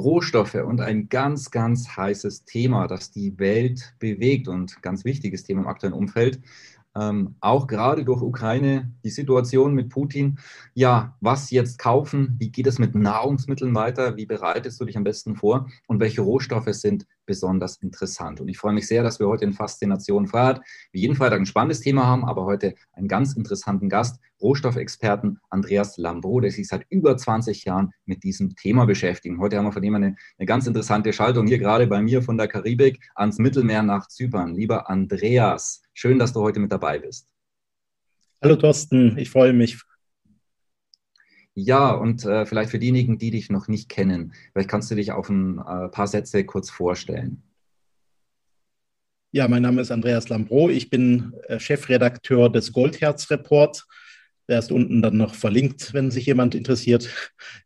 Rohstoffe 0.00 0.54
und 0.54 0.80
ein 0.80 1.08
ganz, 1.08 1.50
ganz 1.50 1.96
heißes 1.96 2.44
Thema, 2.44 2.86
das 2.86 3.10
die 3.10 3.38
Welt 3.38 3.94
bewegt 3.98 4.48
und 4.48 4.82
ganz 4.82 5.04
wichtiges 5.04 5.44
Thema 5.44 5.62
im 5.62 5.68
aktuellen 5.68 5.94
Umfeld. 5.94 6.40
Ähm, 6.96 7.36
auch 7.40 7.68
gerade 7.68 8.04
durch 8.04 8.20
Ukraine, 8.20 8.92
die 9.04 9.10
Situation 9.10 9.74
mit 9.74 9.90
Putin. 9.90 10.38
Ja, 10.74 11.16
was 11.20 11.50
jetzt 11.50 11.78
kaufen? 11.78 12.34
Wie 12.38 12.50
geht 12.50 12.66
es 12.66 12.80
mit 12.80 12.96
Nahrungsmitteln 12.96 13.74
weiter? 13.74 14.16
Wie 14.16 14.26
bereitest 14.26 14.80
du 14.80 14.84
dich 14.84 14.96
am 14.96 15.04
besten 15.04 15.36
vor? 15.36 15.68
Und 15.86 16.00
welche 16.00 16.22
Rohstoffe 16.22 16.72
sind 16.72 17.06
besonders 17.30 17.76
interessant? 17.76 18.40
Und 18.40 18.48
ich 18.48 18.58
freue 18.58 18.74
mich 18.74 18.86
sehr, 18.86 19.02
dass 19.02 19.20
wir 19.20 19.28
heute 19.28 19.44
in 19.44 19.52
Faszination 19.52 20.26
Freiheit 20.26 20.60
wie 20.92 21.00
jeden 21.00 21.16
Freitag 21.16 21.40
ein 21.40 21.46
spannendes 21.46 21.80
Thema 21.80 22.06
haben, 22.06 22.24
aber 22.24 22.44
heute 22.44 22.74
einen 22.92 23.08
ganz 23.08 23.34
interessanten 23.34 23.88
Gast, 23.88 24.20
Rohstoffexperten 24.42 25.38
Andreas 25.48 25.96
Lambro, 25.96 26.40
der 26.40 26.50
sich 26.50 26.66
seit 26.66 26.86
über 26.90 27.16
20 27.16 27.64
Jahren 27.64 27.92
mit 28.04 28.24
diesem 28.24 28.56
Thema 28.56 28.86
beschäftigt. 28.86 29.36
Heute 29.38 29.56
haben 29.56 29.66
wir 29.66 29.72
von 29.72 29.82
ihm 29.82 29.94
eine, 29.94 30.16
eine 30.38 30.46
ganz 30.46 30.66
interessante 30.66 31.12
Schaltung 31.12 31.46
hier 31.46 31.58
gerade 31.58 31.86
bei 31.86 32.02
mir 32.02 32.22
von 32.22 32.36
der 32.36 32.48
Karibik 32.48 33.00
ans 33.14 33.38
Mittelmeer 33.38 33.82
nach 33.82 34.08
Zypern. 34.08 34.54
Lieber 34.54 34.90
Andreas, 34.90 35.82
Schön, 36.02 36.18
dass 36.18 36.32
du 36.32 36.40
heute 36.40 36.60
mit 36.60 36.72
dabei 36.72 36.98
bist. 36.98 37.28
Hallo 38.42 38.56
Thorsten, 38.56 39.18
ich 39.18 39.28
freue 39.28 39.52
mich. 39.52 39.78
Ja, 41.62 41.90
und 41.90 42.24
äh, 42.24 42.46
vielleicht 42.46 42.70
für 42.70 42.78
diejenigen, 42.78 43.18
die 43.18 43.30
dich 43.30 43.50
noch 43.50 43.68
nicht 43.68 43.90
kennen, 43.90 44.32
vielleicht 44.52 44.70
kannst 44.70 44.90
du 44.90 44.94
dich 44.94 45.12
auf 45.12 45.28
ein 45.28 45.58
äh, 45.58 45.88
paar 45.88 46.06
Sätze 46.06 46.44
kurz 46.44 46.70
vorstellen. 46.70 47.42
Ja, 49.32 49.46
mein 49.46 49.62
Name 49.62 49.82
ist 49.82 49.90
Andreas 49.90 50.30
Lambro. 50.30 50.70
Ich 50.70 50.88
bin 50.88 51.34
äh, 51.48 51.60
Chefredakteur 51.60 52.50
des 52.50 52.72
Goldherz 52.72 53.30
Report. 53.30 53.86
Der 54.50 54.58
ist 54.58 54.72
unten 54.72 55.00
dann 55.00 55.16
noch 55.16 55.36
verlinkt, 55.36 55.94
wenn 55.94 56.10
sich 56.10 56.26
jemand 56.26 56.56
interessiert, 56.56 57.08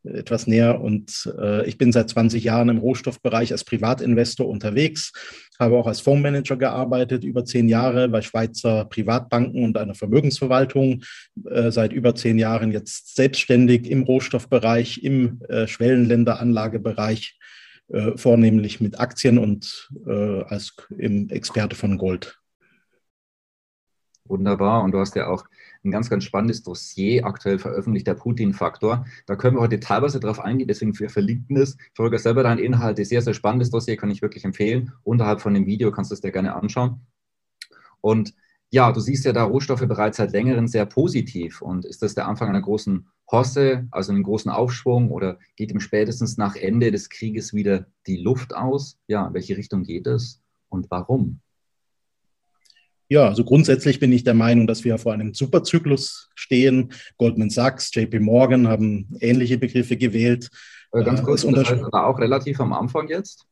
etwas 0.04 0.46
näher. 0.46 0.82
Und 0.82 1.32
äh, 1.40 1.66
ich 1.66 1.78
bin 1.78 1.92
seit 1.92 2.10
20 2.10 2.44
Jahren 2.44 2.68
im 2.68 2.76
Rohstoffbereich 2.76 3.52
als 3.52 3.64
Privatinvestor 3.64 4.46
unterwegs, 4.46 5.12
habe 5.58 5.76
auch 5.76 5.86
als 5.86 6.00
Fondsmanager 6.00 6.56
gearbeitet, 6.56 7.24
über 7.24 7.46
zehn 7.46 7.70
Jahre 7.70 8.10
bei 8.10 8.20
Schweizer 8.20 8.84
Privatbanken 8.84 9.64
und 9.64 9.78
einer 9.78 9.94
Vermögensverwaltung, 9.94 11.02
äh, 11.46 11.70
seit 11.70 11.94
über 11.94 12.14
zehn 12.14 12.38
Jahren 12.38 12.70
jetzt 12.70 13.16
selbstständig 13.16 13.90
im 13.90 14.02
Rohstoffbereich, 14.02 15.02
im 15.02 15.40
äh, 15.48 15.66
Schwellenländeranlagebereich, 15.66 17.38
äh, 17.88 18.12
vornehmlich 18.16 18.82
mit 18.82 19.00
Aktien 19.00 19.38
und 19.38 19.90
äh, 20.06 20.42
als 20.42 20.76
Experte 20.98 21.76
von 21.76 21.96
Gold. 21.96 22.38
Wunderbar. 24.26 24.82
Und 24.82 24.92
du 24.92 24.98
hast 24.98 25.16
ja 25.16 25.28
auch 25.28 25.44
ein 25.84 25.90
ganz, 25.90 26.08
ganz 26.10 26.24
spannendes 26.24 26.62
Dossier 26.62 27.26
aktuell 27.26 27.58
veröffentlicht, 27.58 28.06
der 28.06 28.14
Putin-Faktor. 28.14 29.06
Da 29.26 29.36
können 29.36 29.56
wir 29.56 29.60
heute 29.60 29.80
teilweise 29.80 30.20
drauf 30.20 30.40
eingehen, 30.40 30.68
deswegen 30.68 30.98
wir 30.98 31.10
verlinken 31.10 31.56
es. 31.56 31.76
Folge 31.94 32.18
selber 32.18 32.42
deine 32.42 32.62
Inhalte. 32.62 33.04
Sehr, 33.04 33.22
sehr 33.22 33.34
spannendes 33.34 33.70
Dossier, 33.70 33.96
kann 33.96 34.10
ich 34.10 34.22
wirklich 34.22 34.44
empfehlen. 34.44 34.92
Unterhalb 35.02 35.40
von 35.40 35.54
dem 35.54 35.66
Video 35.66 35.92
kannst 35.92 36.10
du 36.10 36.14
es 36.14 36.20
dir 36.20 36.32
gerne 36.32 36.54
anschauen. 36.54 37.00
Und 38.00 38.34
ja, 38.70 38.90
du 38.90 39.00
siehst 39.00 39.24
ja 39.24 39.32
da 39.32 39.44
Rohstoffe 39.44 39.86
bereits 39.86 40.16
seit 40.16 40.32
längerem 40.32 40.66
sehr 40.66 40.86
positiv. 40.86 41.62
Und 41.62 41.84
ist 41.84 42.02
das 42.02 42.14
der 42.14 42.26
Anfang 42.26 42.48
einer 42.48 42.60
großen 42.60 43.06
Hosse, 43.30 43.86
also 43.90 44.12
einem 44.12 44.22
großen 44.22 44.50
Aufschwung, 44.50 45.10
oder 45.10 45.38
geht 45.56 45.70
ihm 45.70 45.80
spätestens 45.80 46.36
nach 46.36 46.56
Ende 46.56 46.90
des 46.90 47.08
Krieges 47.08 47.54
wieder 47.54 47.86
die 48.06 48.16
Luft 48.16 48.54
aus? 48.54 48.98
Ja, 49.06 49.26
in 49.28 49.34
welche 49.34 49.56
Richtung 49.56 49.84
geht 49.84 50.06
es 50.06 50.42
und 50.68 50.90
warum? 50.90 51.40
Ja, 53.08 53.28
also 53.28 53.44
grundsätzlich 53.44 54.00
bin 54.00 54.12
ich 54.12 54.24
der 54.24 54.34
Meinung, 54.34 54.66
dass 54.66 54.84
wir 54.84 54.98
vor 54.98 55.12
einem 55.12 55.34
Superzyklus 55.34 56.30
stehen. 56.34 56.92
Goldman 57.18 57.50
Sachs, 57.50 57.94
JP 57.94 58.20
Morgan 58.20 58.68
haben 58.68 59.16
ähnliche 59.20 59.58
Begriffe 59.58 59.96
gewählt. 59.96 60.48
Äh, 60.92 61.04
ganz 61.04 61.22
kurz, 61.22 61.42
das 61.42 61.70
heißt 61.70 61.84
auch 61.92 62.18
relativ 62.18 62.60
am 62.60 62.72
Anfang 62.72 63.08
jetzt, 63.08 63.46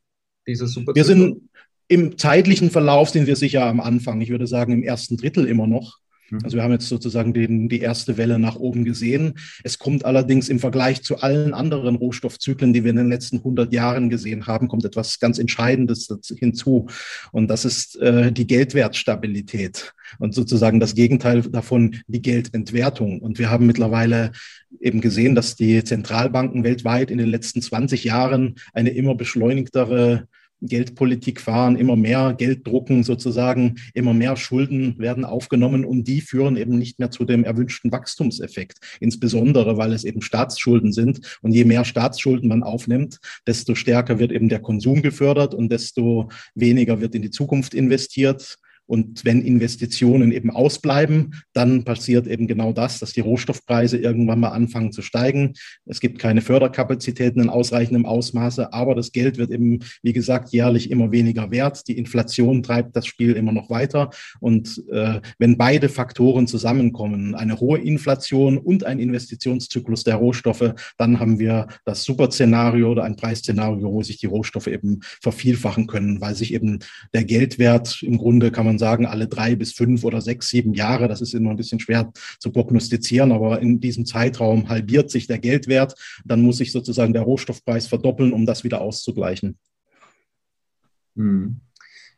dieses 0.47 0.73
Superzyklus? 0.73 0.97
Wir 0.97 1.05
sind 1.05 1.49
im 1.89 2.17
zeitlichen 2.17 2.71
Verlauf 2.71 3.11
sind 3.11 3.27
wir 3.27 3.37
sicher 3.37 3.67
am 3.67 3.81
Anfang. 3.81 4.21
Ich 4.23 4.31
würde 4.31 4.47
sagen, 4.47 4.73
im 4.73 4.83
ersten 4.83 5.19
Drittel 5.19 5.47
immer 5.47 5.67
noch. 5.67 5.99
Mhm. 6.33 6.41
Also 6.43 6.57
wir 6.57 6.65
haben 6.65 6.73
jetzt 6.73 6.89
sozusagen 6.89 7.33
den, 7.33 7.69
die 7.69 7.81
erste 7.81 8.17
Welle 8.17 8.39
nach 8.39 8.57
oben 8.57 8.85
gesehen. 8.85 9.35
Es 9.63 9.79
kommt 9.79 10.05
allerdings 10.05 10.49
im 10.49 10.59
Vergleich 10.59 11.03
zu 11.03 11.19
allen 11.19 11.55
anderen 11.55 11.97
Rohstoffzyklen, 11.97 12.73
die 12.73 12.85
wir 12.85 12.91
in 12.91 12.97
den 12.97 13.09
letzten 13.09 13.39
100 13.39 13.73
Jahren 13.73 14.09
gesehen 14.09 14.47
haben, 14.47 14.69
kommt 14.69 14.85
etwas 14.85 15.21
ganz 15.21 15.39
Entscheidendes 15.39 16.09
hinzu. 16.39 16.87
Und 17.31 17.49
das 17.49 17.65
ist 17.65 17.97
äh, 17.97 18.33
die 18.33 18.47
Geldwertstabilität 18.47 19.93
und 20.19 20.35
sozusagen 20.35 20.81
das 20.81 20.95
Gegenteil 20.95 21.43
davon, 21.43 21.97
die 22.07 22.23
Geldentwertung. 22.23 23.21
Und 23.21 23.39
wir 23.39 23.51
haben 23.51 23.67
mittlerweile 23.67 24.33
eben 24.81 25.01
gesehen, 25.01 25.35
dass 25.35 25.55
die 25.55 25.85
Zentralbanken 25.85 26.65
weltweit 26.65 27.11
in 27.11 27.19
den 27.19 27.29
letzten 27.29 27.61
20 27.61 28.05
Jahren 28.05 28.57
eine 28.73 28.91
immer 28.91 29.15
beschleunigtere 29.15 30.27
Geldpolitik 30.63 31.41
fahren, 31.41 31.77
immer 31.77 31.97
mehr 31.97 32.35
Geld 32.35 32.67
drucken 32.67 33.03
sozusagen, 33.03 33.77
immer 33.95 34.15
mehr 34.15 34.37
Schulden 34.37 34.99
werden 34.99 35.25
aufgenommen 35.25 35.85
und 35.85 36.05
die 36.09 36.21
führen 36.21 36.57
eben 36.57 36.79
nicht 36.79 36.99
mehr 36.99 37.11
zu 37.11 37.25
dem 37.25 37.45
erwünschten 37.45 37.93
Wachstumseffekt. 37.93 38.79
Insbesondere, 39.01 39.77
weil 39.77 39.93
es 39.93 40.05
eben 40.05 40.23
Staatsschulden 40.23 40.93
sind 40.93 41.39
und 41.43 41.53
je 41.53 41.65
mehr 41.65 41.85
Staatsschulden 41.85 42.49
man 42.49 42.63
aufnimmt, 42.63 43.19
desto 43.47 43.75
stärker 43.75 44.19
wird 44.19 44.33
eben 44.33 44.49
der 44.49 44.61
Konsum 44.61 45.03
gefördert 45.03 45.55
und 45.55 45.71
desto 45.71 46.31
weniger 46.55 47.01
wird 47.01 47.15
in 47.15 47.23
die 47.23 47.31
Zukunft 47.31 47.75
investiert. 47.75 48.59
Und 48.87 49.25
wenn 49.25 49.43
Investitionen 49.43 50.33
eben 50.33 50.51
ausbleiben, 50.51 51.35
dann 51.53 51.85
passiert 51.85 52.27
eben 52.27 52.47
genau 52.47 52.73
das, 52.73 52.99
dass 52.99 53.13
die 53.13 53.21
Rohstoffpreise 53.21 53.97
irgendwann 53.97 54.41
mal 54.41 54.51
anfangen 54.51 54.93
zu 54.93 55.03
steigen. 55.03 55.55
Es 55.87 56.01
gibt 56.01 56.19
keine 56.19 56.41
Förderkapazitäten 56.41 57.41
in 57.43 57.49
ausreichendem 57.49 58.07
Ausmaße, 58.07 58.73
aber 58.73 58.95
das 58.95 59.13
Geld 59.13 59.39
wird 59.39 59.51
eben, 59.51 59.81
wie 60.03 60.13
gesagt, 60.13 60.53
jährlich 60.53 60.91
immer 60.91 61.13
weniger 61.13 61.51
wert. 61.51 61.87
Die 61.89 61.97
Inflation 61.97 62.63
treibt 62.63 62.97
das 62.97 63.07
Spiel 63.07 63.33
immer 63.33 63.53
noch 63.53 63.71
weiter. 63.71 64.11
Und 64.41 64.83
äh, 64.91 65.21
wenn 65.39 65.57
beide 65.57 65.89
Faktoren 65.89 66.47
zusammenkommen, 66.47 67.35
eine 67.35 67.61
hohe 67.61 67.79
Inflation 67.79 68.59
und 68.59 68.85
ein 68.85 68.99
Investitionszyklus 68.99 70.05
der 70.05 70.17
Rohstoffe, 70.17 70.75
dann 70.99 71.21
haben 71.21 71.39
wir 71.39 71.69
das 71.85 72.05
Superszenario 72.05 72.91
oder 72.91 73.05
ein 73.05 73.17
Preisszenario, 73.17 73.93
wo 73.93 74.03
sich 74.03 74.19
die 74.19 74.27
Rohstoffe 74.27 74.67
eben 74.67 75.01
vervielfachen 75.23 75.87
können, 75.87 76.21
weil 76.21 76.35
sich 76.35 76.53
eben 76.53 76.81
der 77.15 77.25
Geldwert 77.25 78.03
im 78.03 78.19
Grunde 78.19 78.51
kann 78.51 78.67
man 78.67 78.72
man 78.73 78.79
sagen, 78.79 79.07
alle 79.07 79.29
drei 79.29 79.55
bis 79.55 79.73
fünf 79.73 80.05
oder 80.05 80.21
sechs, 80.21 80.49
sieben 80.49 80.75
Jahre. 80.75 81.09
Das 81.09 81.21
ist 81.21 81.35
immer 81.35 81.51
ein 81.51 81.57
bisschen 81.57 81.81
schwer 81.81 82.11
zu 82.39 82.51
prognostizieren, 82.51 83.33
aber 83.33 83.61
in 83.61 83.81
diesem 83.81 84.07
Zeitraum 84.07 84.69
halbiert 84.69 85.11
sich 85.11 85.27
der 85.27 85.39
Geldwert. 85.39 85.95
Dann 86.25 86.41
muss 86.43 86.57
sich 86.57 86.73
sozusagen 86.73 87.13
der 87.13 87.23
Rohstoffpreis 87.23 87.87
verdoppeln, 87.87 88.33
um 88.33 88.47
das 88.47 88.65
wieder 88.65 88.81
auszugleichen. 88.81 89.59
Hm. 91.17 91.61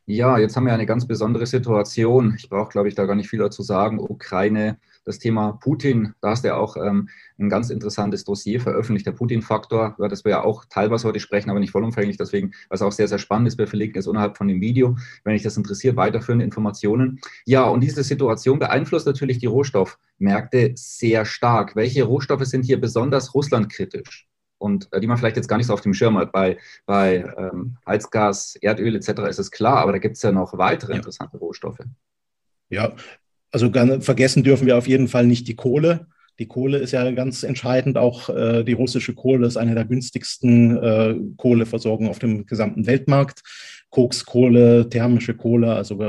Ja, 0.07 0.39
jetzt 0.39 0.55
haben 0.55 0.67
wir 0.67 0.75
eine 0.75 0.87
ganz 0.87 1.07
besondere 1.07 1.47
Situation. 1.47 2.35
Ich 2.37 2.49
brauche, 2.49 2.71
glaube 2.71 2.89
ich, 2.89 2.95
da 2.95 3.07
gar 3.07 3.17
nicht 3.17 3.31
viel 3.31 3.39
dazu 3.39 3.63
sagen. 3.63 3.99
Ukraine, 3.99 4.79
das 5.05 5.19
Thema 5.19 5.53
Putin, 5.53 6.15
da 6.21 6.31
hast 6.31 6.45
du 6.45 6.49
ja 6.49 6.57
auch 6.57 6.77
ähm, 6.77 7.09
ein 7.39 7.49
ganz 7.49 7.71
interessantes 7.71 8.25
Dossier 8.25 8.61
veröffentlicht, 8.61 9.07
der 9.07 9.13
Putin-Faktor, 9.13 9.95
über 9.99 10.09
das 10.09 10.25
wir 10.25 10.31
ja 10.31 10.43
auch 10.45 10.65
teilweise 10.65 11.07
heute 11.07 11.21
sprechen, 11.21 11.51
aber 11.51 11.61
nicht 11.61 11.73
vollumfänglich. 11.73 12.17
Deswegen, 12.17 12.53
was 12.69 12.83
auch 12.83 12.93
sehr, 12.93 13.09
sehr 13.09 13.19
spannend 13.19 13.49
ist, 13.49 13.59
wir 13.59 13.67
verlinken 13.67 13.99
es 13.99 14.07
unterhalb 14.07 14.37
von 14.37 14.49
dem 14.49 14.61
Video, 14.61 14.97
wenn 15.25 15.35
dich 15.35 15.43
das 15.43 15.57
interessiert, 15.57 15.97
weiterführende 15.97 16.45
Informationen. 16.45 17.21
Ja, 17.45 17.65
und 17.65 17.81
diese 17.81 18.03
Situation 18.03 18.59
beeinflusst 18.59 19.07
natürlich 19.07 19.39
die 19.39 19.47
Rohstoffmärkte 19.47 20.73
sehr 20.75 21.25
stark. 21.25 21.77
Welche 21.77 22.05
Rohstoffe 22.05 22.45
sind 22.45 22.65
hier 22.65 22.81
besonders 22.81 23.35
russlandkritisch? 23.35 24.29
und 24.59 24.91
äh, 24.93 25.01
die 25.01 25.07
man 25.07 25.19
vielleicht 25.19 25.37
jetzt 25.37 25.49
gar 25.49 25.59
nicht 25.59 25.67
so 25.67 25.75
auf 25.75 25.83
dem 25.83 25.93
Schirm 25.95 26.17
hat. 26.17 26.33
Bei, 26.33 26.59
bei 26.87 27.17
ähm, 27.37 27.77
Heizgas, 27.87 28.57
Erdöl 28.57 28.97
etc. 28.97 29.11
ist 29.29 29.39
es 29.39 29.51
klar, 29.51 29.79
aber 29.79 29.93
da 29.93 29.99
gibt 29.99 30.17
es 30.17 30.23
ja 30.23 30.33
noch 30.33 30.57
weitere 30.57 30.93
ja. 30.93 30.97
interessante 30.97 31.37
Rohstoffe. 31.37 31.81
Ja, 32.71 32.95
also 33.55 33.71
vergessen 34.01 34.43
dürfen 34.43 34.67
wir 34.67 34.77
auf 34.77 34.89
jeden 34.89 35.07
Fall 35.07 35.29
nicht 35.29 35.47
die 35.47 35.55
Kohle. 35.55 36.09
Die 36.41 36.47
Kohle 36.47 36.79
ist 36.79 36.91
ja 36.91 37.09
ganz 37.13 37.45
entscheidend. 37.45 37.97
Auch 37.97 38.29
äh, 38.29 38.65
die 38.65 38.73
russische 38.73 39.15
Kohle 39.15 39.47
ist 39.47 39.57
eine 39.57 39.77
der 39.77 39.85
günstigsten 39.85 40.77
äh, 40.77 41.15
Kohleversorgungen 41.37 42.11
auf 42.11 42.19
dem 42.19 42.47
gesamten 42.47 42.87
Weltmarkt. 42.87 43.43
Kokskohle, 43.91 44.89
thermische 44.89 45.35
Kohle, 45.35 45.73
also 45.73 46.01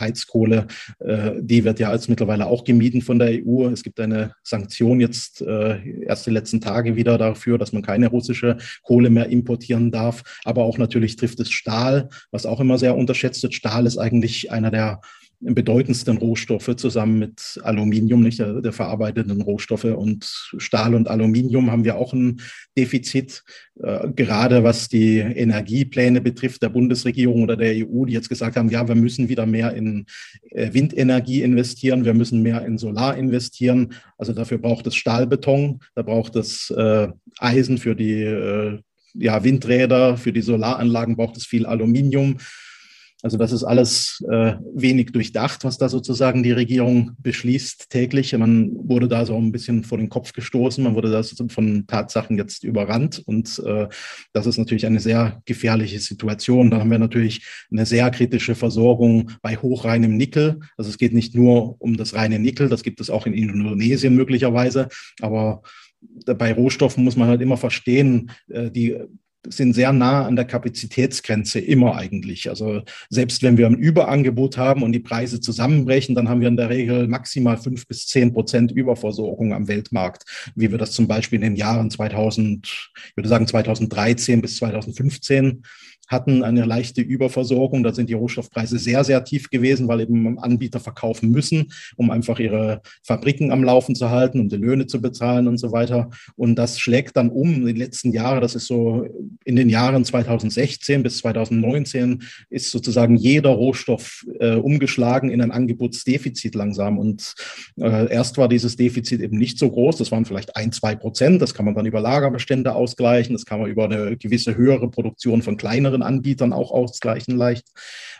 Heizkohle, 0.00 0.66
äh, 1.00 1.32
die 1.38 1.62
wird 1.64 1.78
ja 1.78 1.90
als 1.90 2.08
mittlerweile 2.08 2.46
auch 2.46 2.64
gemieden 2.64 3.02
von 3.02 3.18
der 3.18 3.44
EU. 3.44 3.68
Es 3.68 3.82
gibt 3.82 4.00
eine 4.00 4.32
Sanktion 4.42 4.98
jetzt 4.98 5.42
äh, 5.42 6.04
erst 6.06 6.24
die 6.26 6.30
letzten 6.30 6.62
Tage 6.62 6.96
wieder 6.96 7.18
dafür, 7.18 7.58
dass 7.58 7.74
man 7.74 7.82
keine 7.82 8.08
russische 8.08 8.56
Kohle 8.82 9.10
mehr 9.10 9.28
importieren 9.28 9.90
darf. 9.90 10.22
Aber 10.44 10.64
auch 10.64 10.78
natürlich 10.78 11.16
trifft 11.16 11.38
es 11.40 11.50
Stahl, 11.50 12.08
was 12.30 12.46
auch 12.46 12.60
immer 12.60 12.78
sehr 12.78 12.96
unterschätzt 12.96 13.42
wird. 13.42 13.52
Stahl 13.52 13.84
ist 13.84 13.98
eigentlich 13.98 14.50
einer 14.50 14.70
der 14.70 15.02
bedeutendsten 15.40 16.16
Rohstoffe 16.16 16.76
zusammen 16.76 17.18
mit 17.18 17.60
Aluminium, 17.62 18.22
nicht 18.22 18.38
der, 18.38 18.60
der, 18.60 18.72
verarbeiteten 18.72 19.40
Rohstoffe. 19.40 19.84
Und 19.84 20.24
Stahl 20.58 20.94
und 20.94 21.08
Aluminium 21.08 21.70
haben 21.70 21.84
wir 21.84 21.96
auch 21.96 22.12
ein 22.12 22.40
Defizit, 22.76 23.44
äh, 23.82 24.08
gerade 24.10 24.64
was 24.64 24.88
die 24.88 25.18
Energiepläne 25.18 26.20
betrifft 26.20 26.62
der 26.62 26.70
Bundesregierung 26.70 27.42
oder 27.42 27.56
der 27.56 27.74
EU, 27.86 28.04
die 28.04 28.12
jetzt 28.12 28.28
gesagt 28.28 28.56
haben, 28.56 28.70
ja, 28.70 28.86
wir 28.88 28.94
müssen 28.94 29.28
wieder 29.28 29.46
mehr 29.46 29.74
in 29.74 30.06
äh, 30.50 30.72
Windenergie 30.72 31.42
investieren, 31.42 32.04
wir 32.04 32.14
müssen 32.14 32.42
mehr 32.42 32.64
in 32.64 32.78
Solar 32.78 33.16
investieren. 33.16 33.94
Also 34.18 34.32
dafür 34.32 34.58
braucht 34.58 34.86
es 34.86 34.94
Stahlbeton, 34.94 35.80
da 35.94 36.02
braucht 36.02 36.36
es 36.36 36.70
äh, 36.70 37.08
Eisen 37.38 37.78
für 37.78 37.94
die 37.94 38.22
äh, 38.22 38.78
ja, 39.14 39.44
Windräder, 39.44 40.16
für 40.16 40.32
die 40.32 40.42
Solaranlagen 40.42 41.16
braucht 41.16 41.36
es 41.36 41.46
viel 41.46 41.66
Aluminium. 41.66 42.38
Also 43.24 43.38
das 43.38 43.52
ist 43.52 43.64
alles 43.64 44.22
äh, 44.30 44.56
wenig 44.74 45.12
durchdacht, 45.12 45.64
was 45.64 45.78
da 45.78 45.88
sozusagen 45.88 46.42
die 46.42 46.52
Regierung 46.52 47.12
beschließt 47.22 47.88
täglich. 47.88 48.36
Man 48.36 48.70
wurde 48.86 49.08
da 49.08 49.24
so 49.24 49.34
ein 49.34 49.50
bisschen 49.50 49.82
vor 49.82 49.96
den 49.96 50.10
Kopf 50.10 50.34
gestoßen, 50.34 50.84
man 50.84 50.94
wurde 50.94 51.10
da 51.10 51.22
von 51.48 51.86
Tatsachen 51.86 52.36
jetzt 52.36 52.64
überrannt 52.64 53.22
und 53.24 53.62
äh, 53.64 53.88
das 54.34 54.44
ist 54.44 54.58
natürlich 54.58 54.84
eine 54.84 55.00
sehr 55.00 55.40
gefährliche 55.46 56.00
Situation. 56.00 56.70
Dann 56.70 56.80
haben 56.80 56.90
wir 56.90 56.98
natürlich 56.98 57.46
eine 57.72 57.86
sehr 57.86 58.10
kritische 58.10 58.54
Versorgung 58.54 59.30
bei 59.40 59.56
hochreinem 59.56 60.18
Nickel. 60.18 60.60
Also 60.76 60.90
es 60.90 60.98
geht 60.98 61.14
nicht 61.14 61.34
nur 61.34 61.80
um 61.80 61.96
das 61.96 62.12
reine 62.12 62.38
Nickel, 62.38 62.68
das 62.68 62.82
gibt 62.82 63.00
es 63.00 63.08
auch 63.08 63.24
in 63.24 63.32
Indonesien 63.32 64.14
möglicherweise, 64.14 64.90
aber 65.22 65.62
bei 66.26 66.52
Rohstoffen 66.52 67.02
muss 67.02 67.16
man 67.16 67.28
halt 67.28 67.40
immer 67.40 67.56
verstehen, 67.56 68.30
äh, 68.50 68.70
die 68.70 68.98
sind 69.48 69.74
sehr 69.74 69.92
nah 69.92 70.26
an 70.26 70.36
der 70.36 70.44
Kapazitätsgrenze 70.44 71.60
immer 71.60 71.96
eigentlich. 71.96 72.48
Also 72.48 72.82
selbst 73.10 73.42
wenn 73.42 73.58
wir 73.58 73.66
ein 73.66 73.74
Überangebot 73.74 74.56
haben 74.56 74.82
und 74.82 74.92
die 74.92 75.00
Preise 75.00 75.40
zusammenbrechen, 75.40 76.14
dann 76.14 76.28
haben 76.28 76.40
wir 76.40 76.48
in 76.48 76.56
der 76.56 76.70
Regel 76.70 77.08
maximal 77.08 77.56
fünf 77.56 77.86
bis 77.86 78.06
zehn 78.06 78.32
Prozent 78.32 78.72
Überversorgung 78.72 79.52
am 79.52 79.68
Weltmarkt, 79.68 80.24
wie 80.54 80.70
wir 80.70 80.78
das 80.78 80.92
zum 80.92 81.08
Beispiel 81.08 81.36
in 81.36 81.42
den 81.42 81.56
Jahren 81.56 81.90
2000, 81.90 82.66
ich 82.66 83.16
würde 83.16 83.28
sagen 83.28 83.46
2013 83.46 84.40
bis 84.40 84.56
2015 84.56 85.62
hatten 86.08 86.42
eine 86.42 86.64
leichte 86.64 87.00
Überversorgung. 87.00 87.82
Da 87.82 87.92
sind 87.92 88.08
die 88.08 88.14
Rohstoffpreise 88.14 88.78
sehr, 88.78 89.04
sehr 89.04 89.24
tief 89.24 89.50
gewesen, 89.50 89.88
weil 89.88 90.00
eben 90.00 90.38
Anbieter 90.38 90.80
verkaufen 90.80 91.30
müssen, 91.30 91.72
um 91.96 92.10
einfach 92.10 92.38
ihre 92.38 92.82
Fabriken 93.02 93.50
am 93.50 93.64
Laufen 93.64 93.94
zu 93.94 94.10
halten, 94.10 94.40
um 94.40 94.48
die 94.48 94.56
Löhne 94.56 94.86
zu 94.86 95.00
bezahlen 95.00 95.48
und 95.48 95.58
so 95.58 95.72
weiter. 95.72 96.10
Und 96.36 96.56
das 96.56 96.78
schlägt 96.78 97.16
dann 97.16 97.30
um 97.30 97.54
in 97.54 97.66
den 97.66 97.76
letzten 97.76 98.12
Jahren. 98.12 98.40
Das 98.40 98.54
ist 98.54 98.66
so 98.66 99.06
in 99.44 99.56
den 99.56 99.68
Jahren 99.68 100.04
2016 100.04 101.02
bis 101.02 101.18
2019 101.18 102.22
ist 102.50 102.70
sozusagen 102.70 103.16
jeder 103.16 103.50
Rohstoff 103.50 104.24
äh, 104.40 104.54
umgeschlagen 104.54 105.30
in 105.30 105.40
ein 105.40 105.50
Angebotsdefizit 105.50 106.54
langsam. 106.54 106.98
Und 106.98 107.34
äh, 107.76 108.12
erst 108.12 108.38
war 108.38 108.48
dieses 108.48 108.76
Defizit 108.76 109.20
eben 109.20 109.38
nicht 109.38 109.58
so 109.58 109.70
groß. 109.70 109.96
Das 109.96 110.12
waren 110.12 110.24
vielleicht 110.24 110.56
ein, 110.56 110.72
zwei 110.72 110.94
Prozent. 110.94 111.40
Das 111.42 111.54
kann 111.54 111.64
man 111.64 111.74
dann 111.74 111.86
über 111.86 112.00
Lagerbestände 112.00 112.74
ausgleichen. 112.74 113.34
Das 113.34 113.46
kann 113.46 113.60
man 113.60 113.70
über 113.70 113.84
eine 113.84 114.16
gewisse 114.16 114.56
höhere 114.56 114.90
Produktion 114.90 115.42
von 115.42 115.56
kleineren 115.56 115.93
anderen 115.94 116.02
Anbietern 116.02 116.52
auch 116.52 116.70
ausgleichen 116.70 117.36
leicht. 117.36 117.66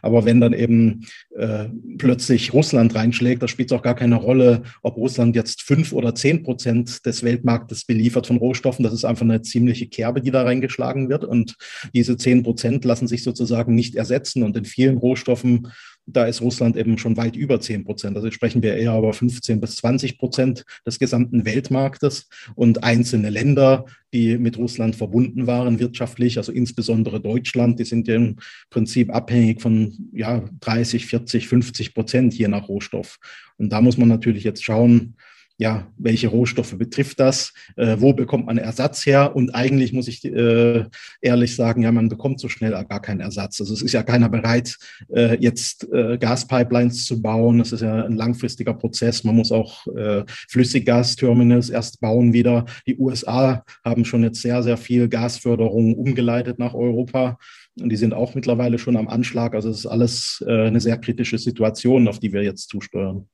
Aber 0.02 0.24
wenn 0.24 0.40
dann 0.40 0.52
eben 0.52 1.06
äh, 1.36 1.66
plötzlich 1.98 2.52
Russland 2.52 2.94
reinschlägt, 2.94 3.42
da 3.42 3.48
spielt 3.48 3.70
es 3.70 3.76
auch 3.76 3.82
gar 3.82 3.94
keine 3.94 4.16
Rolle, 4.16 4.62
ob 4.82 4.96
Russland 4.96 5.34
jetzt 5.34 5.62
fünf 5.62 5.92
oder 5.92 6.14
zehn 6.14 6.42
Prozent 6.42 7.04
des 7.06 7.22
Weltmarktes 7.22 7.84
beliefert 7.84 8.26
von 8.26 8.36
Rohstoffen. 8.36 8.82
Das 8.82 8.92
ist 8.92 9.04
einfach 9.04 9.24
eine 9.24 9.42
ziemliche 9.42 9.86
Kerbe, 9.86 10.20
die 10.20 10.30
da 10.30 10.42
reingeschlagen 10.42 11.08
wird. 11.08 11.24
Und 11.24 11.56
diese 11.94 12.16
zehn 12.16 12.42
Prozent 12.42 12.84
lassen 12.84 13.08
sich 13.08 13.22
sozusagen 13.22 13.74
nicht 13.74 13.94
ersetzen. 13.96 14.42
Und 14.42 14.56
in 14.56 14.64
vielen 14.64 14.98
Rohstoffen 14.98 15.68
da 16.06 16.26
ist 16.26 16.40
Russland 16.42 16.76
eben 16.76 16.98
schon 16.98 17.16
weit 17.16 17.36
über 17.36 17.60
10 17.60 17.84
Prozent. 17.84 18.16
Also 18.16 18.30
sprechen 18.30 18.62
wir 18.62 18.76
eher 18.76 18.96
über 18.96 19.12
15 19.12 19.60
bis 19.60 19.76
20 19.76 20.18
Prozent 20.18 20.64
des 20.86 20.98
gesamten 20.98 21.44
Weltmarktes 21.44 22.28
und 22.54 22.84
einzelne 22.84 23.30
Länder, 23.30 23.86
die 24.12 24.38
mit 24.38 24.58
Russland 24.58 24.96
verbunden 24.96 25.46
waren 25.46 25.78
wirtschaftlich, 25.78 26.36
also 26.38 26.52
insbesondere 26.52 27.20
Deutschland, 27.20 27.80
die 27.80 27.84
sind 27.84 28.06
ja 28.06 28.16
im 28.16 28.36
Prinzip 28.70 29.12
abhängig 29.12 29.62
von 29.62 30.10
ja, 30.12 30.44
30, 30.60 31.06
40, 31.06 31.48
50 31.48 31.94
Prozent 31.94 32.34
je 32.34 32.48
nach 32.48 32.68
Rohstoff. 32.68 33.18
Und 33.56 33.72
da 33.72 33.80
muss 33.80 33.98
man 33.98 34.08
natürlich 34.08 34.44
jetzt 34.44 34.64
schauen, 34.64 35.16
ja, 35.64 35.90
welche 35.96 36.28
Rohstoffe 36.28 36.76
betrifft 36.76 37.18
das? 37.20 37.54
Äh, 37.76 37.96
wo 37.98 38.12
bekommt 38.12 38.44
man 38.44 38.58
Ersatz 38.58 39.06
her? 39.06 39.34
Und 39.34 39.54
eigentlich 39.54 39.94
muss 39.94 40.08
ich 40.08 40.22
äh, 40.22 40.84
ehrlich 41.22 41.56
sagen, 41.56 41.80
ja, 41.80 41.90
man 41.90 42.10
bekommt 42.10 42.38
so 42.38 42.50
schnell 42.50 42.72
gar 42.72 43.00
keinen 43.00 43.20
Ersatz. 43.20 43.62
Also 43.62 43.72
es 43.72 43.80
ist 43.80 43.92
ja 43.92 44.02
keiner 44.02 44.28
bereit, 44.28 44.76
äh, 45.08 45.38
jetzt 45.40 45.90
äh, 45.90 46.18
Gaspipelines 46.18 47.06
zu 47.06 47.22
bauen. 47.22 47.60
Das 47.60 47.72
ist 47.72 47.80
ja 47.80 48.04
ein 48.04 48.16
langfristiger 48.16 48.74
Prozess. 48.74 49.24
Man 49.24 49.36
muss 49.36 49.52
auch 49.52 49.86
äh, 49.96 50.24
Flüssiggasterminals 50.50 51.70
erst 51.70 51.98
bauen 51.98 52.34
wieder. 52.34 52.66
Die 52.86 52.98
USA 52.98 53.64
haben 53.82 54.04
schon 54.04 54.22
jetzt 54.22 54.42
sehr, 54.42 54.62
sehr 54.62 54.76
viel 54.76 55.08
Gasförderung 55.08 55.94
umgeleitet 55.94 56.58
nach 56.58 56.74
Europa. 56.74 57.38
Und 57.80 57.88
die 57.88 57.96
sind 57.96 58.12
auch 58.12 58.34
mittlerweile 58.34 58.78
schon 58.78 58.98
am 58.98 59.08
Anschlag. 59.08 59.54
Also 59.54 59.70
es 59.70 59.78
ist 59.78 59.86
alles 59.86 60.44
äh, 60.46 60.66
eine 60.66 60.80
sehr 60.82 60.98
kritische 60.98 61.38
Situation, 61.38 62.06
auf 62.06 62.18
die 62.18 62.34
wir 62.34 62.42
jetzt 62.42 62.68
zusteuern. 62.68 63.26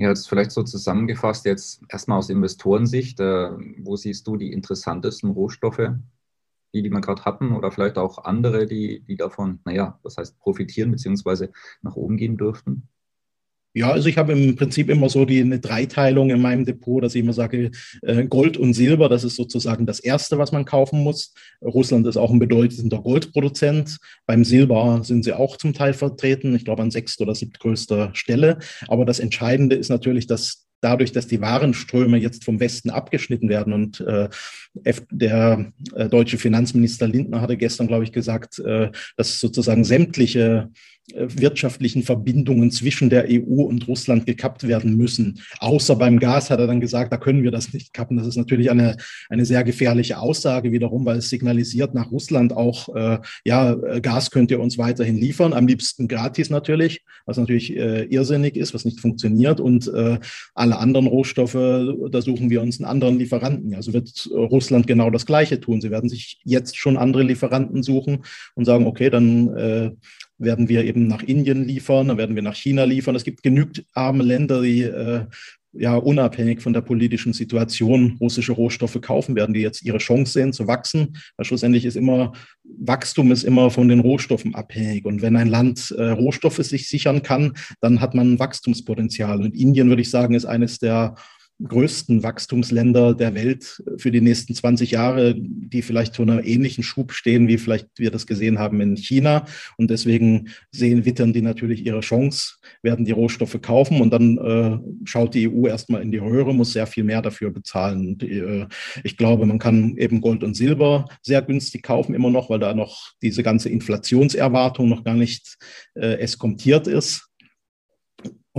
Ja, 0.00 0.08
jetzt 0.08 0.30
vielleicht 0.30 0.50
so 0.52 0.62
zusammengefasst, 0.62 1.44
jetzt 1.44 1.82
erstmal 1.90 2.18
aus 2.18 2.30
Investorensicht, 2.30 3.20
äh, 3.20 3.50
wo 3.84 3.96
siehst 3.96 4.26
du 4.26 4.36
die 4.38 4.50
interessantesten 4.52 5.30
Rohstoffe, 5.30 5.90
die, 6.72 6.82
die 6.82 6.90
wir 6.90 7.02
gerade 7.02 7.24
hatten, 7.26 7.52
oder 7.52 7.70
vielleicht 7.70 7.98
auch 7.98 8.24
andere, 8.24 8.66
die, 8.66 9.00
die 9.02 9.16
davon, 9.16 9.60
naja, 9.66 10.00
das 10.02 10.16
heißt 10.16 10.38
profitieren 10.40 10.90
bzw. 10.92 11.48
nach 11.82 11.96
oben 11.96 12.16
gehen 12.16 12.38
dürften? 12.38 12.89
Ja, 13.72 13.92
also 13.92 14.08
ich 14.08 14.18
habe 14.18 14.32
im 14.32 14.56
Prinzip 14.56 14.90
immer 14.90 15.08
so 15.08 15.24
die 15.24 15.40
eine 15.40 15.60
Dreiteilung 15.60 16.30
in 16.30 16.40
meinem 16.40 16.64
Depot, 16.64 17.02
dass 17.02 17.14
ich 17.14 17.22
immer 17.22 17.32
sage, 17.32 17.70
äh, 18.02 18.24
Gold 18.24 18.56
und 18.56 18.74
Silber, 18.74 19.08
das 19.08 19.22
ist 19.22 19.36
sozusagen 19.36 19.86
das 19.86 20.00
Erste, 20.00 20.38
was 20.38 20.50
man 20.50 20.64
kaufen 20.64 21.04
muss. 21.04 21.34
Russland 21.62 22.06
ist 22.08 22.16
auch 22.16 22.32
ein 22.32 22.40
bedeutender 22.40 23.00
Goldproduzent. 23.00 23.98
Beim 24.26 24.44
Silber 24.44 25.02
sind 25.04 25.24
sie 25.24 25.34
auch 25.34 25.56
zum 25.56 25.72
Teil 25.72 25.92
vertreten, 25.92 26.56
ich 26.56 26.64
glaube 26.64 26.82
an 26.82 26.90
sechster 26.90 27.22
oder 27.22 27.36
siebtgrößter 27.36 28.10
Stelle. 28.14 28.58
Aber 28.88 29.04
das 29.04 29.20
Entscheidende 29.20 29.76
ist 29.76 29.88
natürlich, 29.88 30.26
dass 30.26 30.66
dadurch, 30.80 31.12
dass 31.12 31.26
die 31.26 31.40
Warenströme 31.40 32.18
jetzt 32.18 32.44
vom 32.44 32.58
Westen 32.58 32.90
abgeschnitten 32.90 33.48
werden 33.48 33.72
und 33.72 34.00
äh, 34.00 34.28
der 35.10 35.72
äh, 35.94 36.08
deutsche 36.08 36.38
Finanzminister 36.38 37.06
Lindner 37.06 37.40
hatte 37.40 37.56
gestern, 37.56 37.86
glaube 37.86 38.04
ich, 38.04 38.12
gesagt, 38.12 38.58
äh, 38.60 38.90
dass 39.16 39.40
sozusagen 39.40 39.84
sämtliche 39.84 40.70
wirtschaftlichen 41.14 42.02
Verbindungen 42.02 42.70
zwischen 42.70 43.10
der 43.10 43.26
EU 43.28 43.62
und 43.62 43.88
Russland 43.88 44.26
gekappt 44.26 44.66
werden 44.66 44.96
müssen. 44.96 45.40
Außer 45.58 45.96
beim 45.96 46.18
Gas 46.18 46.50
hat 46.50 46.60
er 46.60 46.66
dann 46.66 46.80
gesagt, 46.80 47.12
da 47.12 47.16
können 47.16 47.42
wir 47.42 47.50
das 47.50 47.72
nicht 47.72 47.92
kappen. 47.92 48.16
Das 48.16 48.26
ist 48.26 48.36
natürlich 48.36 48.70
eine, 48.70 48.96
eine 49.28 49.44
sehr 49.44 49.64
gefährliche 49.64 50.18
Aussage 50.18 50.72
wiederum, 50.72 51.04
weil 51.04 51.18
es 51.18 51.28
signalisiert 51.28 51.94
nach 51.94 52.10
Russland 52.10 52.52
auch, 52.52 52.94
äh, 52.94 53.18
ja, 53.44 53.74
Gas 54.00 54.30
könnt 54.30 54.50
ihr 54.50 54.60
uns 54.60 54.78
weiterhin 54.78 55.16
liefern, 55.16 55.52
am 55.52 55.66
liebsten 55.66 56.08
gratis 56.08 56.50
natürlich, 56.50 57.02
was 57.26 57.36
natürlich 57.36 57.76
äh, 57.76 58.04
irrsinnig 58.04 58.56
ist, 58.56 58.74
was 58.74 58.84
nicht 58.84 59.00
funktioniert. 59.00 59.60
Und 59.60 59.88
äh, 59.88 60.18
alle 60.54 60.78
anderen 60.78 61.06
Rohstoffe, 61.06 61.52
da 62.10 62.22
suchen 62.22 62.50
wir 62.50 62.62
uns 62.62 62.78
einen 62.78 62.90
anderen 62.90 63.18
Lieferanten. 63.18 63.74
Also 63.74 63.92
wird 63.92 64.28
Russland 64.32 64.86
genau 64.86 65.10
das 65.10 65.26
Gleiche 65.26 65.60
tun. 65.60 65.80
Sie 65.80 65.90
werden 65.90 66.08
sich 66.08 66.40
jetzt 66.44 66.76
schon 66.76 66.96
andere 66.96 67.22
Lieferanten 67.22 67.82
suchen 67.82 68.24
und 68.54 68.64
sagen, 68.64 68.86
okay, 68.86 69.10
dann 69.10 69.48
äh, 69.56 69.90
werden 70.40 70.68
wir 70.68 70.84
eben 70.84 71.06
nach 71.06 71.22
Indien 71.22 71.64
liefern, 71.64 72.08
dann 72.08 72.18
werden 72.18 72.34
wir 72.34 72.42
nach 72.42 72.56
China 72.56 72.84
liefern. 72.84 73.14
Es 73.14 73.24
gibt 73.24 73.42
genügend 73.42 73.84
arme 73.92 74.24
Länder, 74.24 74.62
die 74.62 74.82
äh, 74.82 75.26
ja 75.72 75.94
unabhängig 75.94 76.60
von 76.60 76.72
der 76.72 76.80
politischen 76.80 77.32
Situation 77.32 78.16
russische 78.20 78.52
Rohstoffe 78.52 79.00
kaufen 79.00 79.36
werden, 79.36 79.54
die 79.54 79.60
jetzt 79.60 79.82
ihre 79.82 79.98
Chance 79.98 80.32
sehen 80.32 80.52
zu 80.52 80.66
wachsen. 80.66 81.16
Weil 81.36 81.46
schlussendlich 81.46 81.84
ist 81.84 81.96
immer 81.96 82.32
Wachstum 82.64 83.30
ist 83.30 83.44
immer 83.44 83.70
von 83.70 83.88
den 83.88 84.00
Rohstoffen 84.00 84.54
abhängig. 84.54 85.04
Und 85.04 85.22
wenn 85.22 85.36
ein 85.36 85.48
Land 85.48 85.94
äh, 85.96 86.10
Rohstoffe 86.10 86.56
sich 86.56 86.88
sichern 86.88 87.22
kann, 87.22 87.52
dann 87.80 88.00
hat 88.00 88.14
man 88.14 88.32
ein 88.32 88.38
Wachstumspotenzial. 88.38 89.40
Und 89.40 89.54
Indien, 89.54 89.88
würde 89.88 90.02
ich 90.02 90.10
sagen, 90.10 90.34
ist 90.34 90.46
eines 90.46 90.78
der 90.78 91.14
größten 91.62 92.22
Wachstumsländer 92.22 93.14
der 93.14 93.34
Welt 93.34 93.82
für 93.96 94.10
die 94.10 94.20
nächsten 94.20 94.54
20 94.54 94.92
Jahre, 94.92 95.34
die 95.36 95.82
vielleicht 95.82 96.14
zu 96.14 96.22
einer 96.22 96.44
ähnlichen 96.44 96.82
Schub 96.82 97.12
stehen, 97.12 97.48
wie 97.48 97.58
vielleicht 97.58 97.88
wir 97.96 98.10
das 98.10 98.26
gesehen 98.26 98.58
haben 98.58 98.80
in 98.80 98.96
China. 98.96 99.44
Und 99.76 99.90
deswegen 99.90 100.48
sehen, 100.70 101.04
wittern 101.04 101.32
die 101.32 101.42
natürlich 101.42 101.84
ihre 101.84 102.00
Chance, 102.00 102.56
werden 102.82 103.04
die 103.04 103.12
Rohstoffe 103.12 103.60
kaufen 103.60 104.00
und 104.00 104.10
dann 104.10 104.38
äh, 104.38 104.78
schaut 105.04 105.34
die 105.34 105.48
EU 105.48 105.66
erstmal 105.66 106.02
in 106.02 106.12
die 106.12 106.18
Röhre, 106.18 106.54
muss 106.54 106.72
sehr 106.72 106.86
viel 106.86 107.04
mehr 107.04 107.22
dafür 107.22 107.50
bezahlen. 107.50 108.06
Und, 108.08 108.22
äh, 108.22 108.66
ich 109.04 109.16
glaube, 109.16 109.46
man 109.46 109.58
kann 109.58 109.96
eben 109.96 110.20
Gold 110.20 110.42
und 110.42 110.54
Silber 110.54 111.06
sehr 111.22 111.42
günstig 111.42 111.82
kaufen, 111.82 112.14
immer 112.14 112.30
noch, 112.30 112.50
weil 112.50 112.58
da 112.58 112.74
noch 112.74 113.12
diese 113.22 113.42
ganze 113.42 113.68
Inflationserwartung 113.68 114.88
noch 114.88 115.04
gar 115.04 115.14
nicht 115.14 115.56
äh, 115.94 116.18
eskontiert 116.18 116.86
ist. 116.86 117.29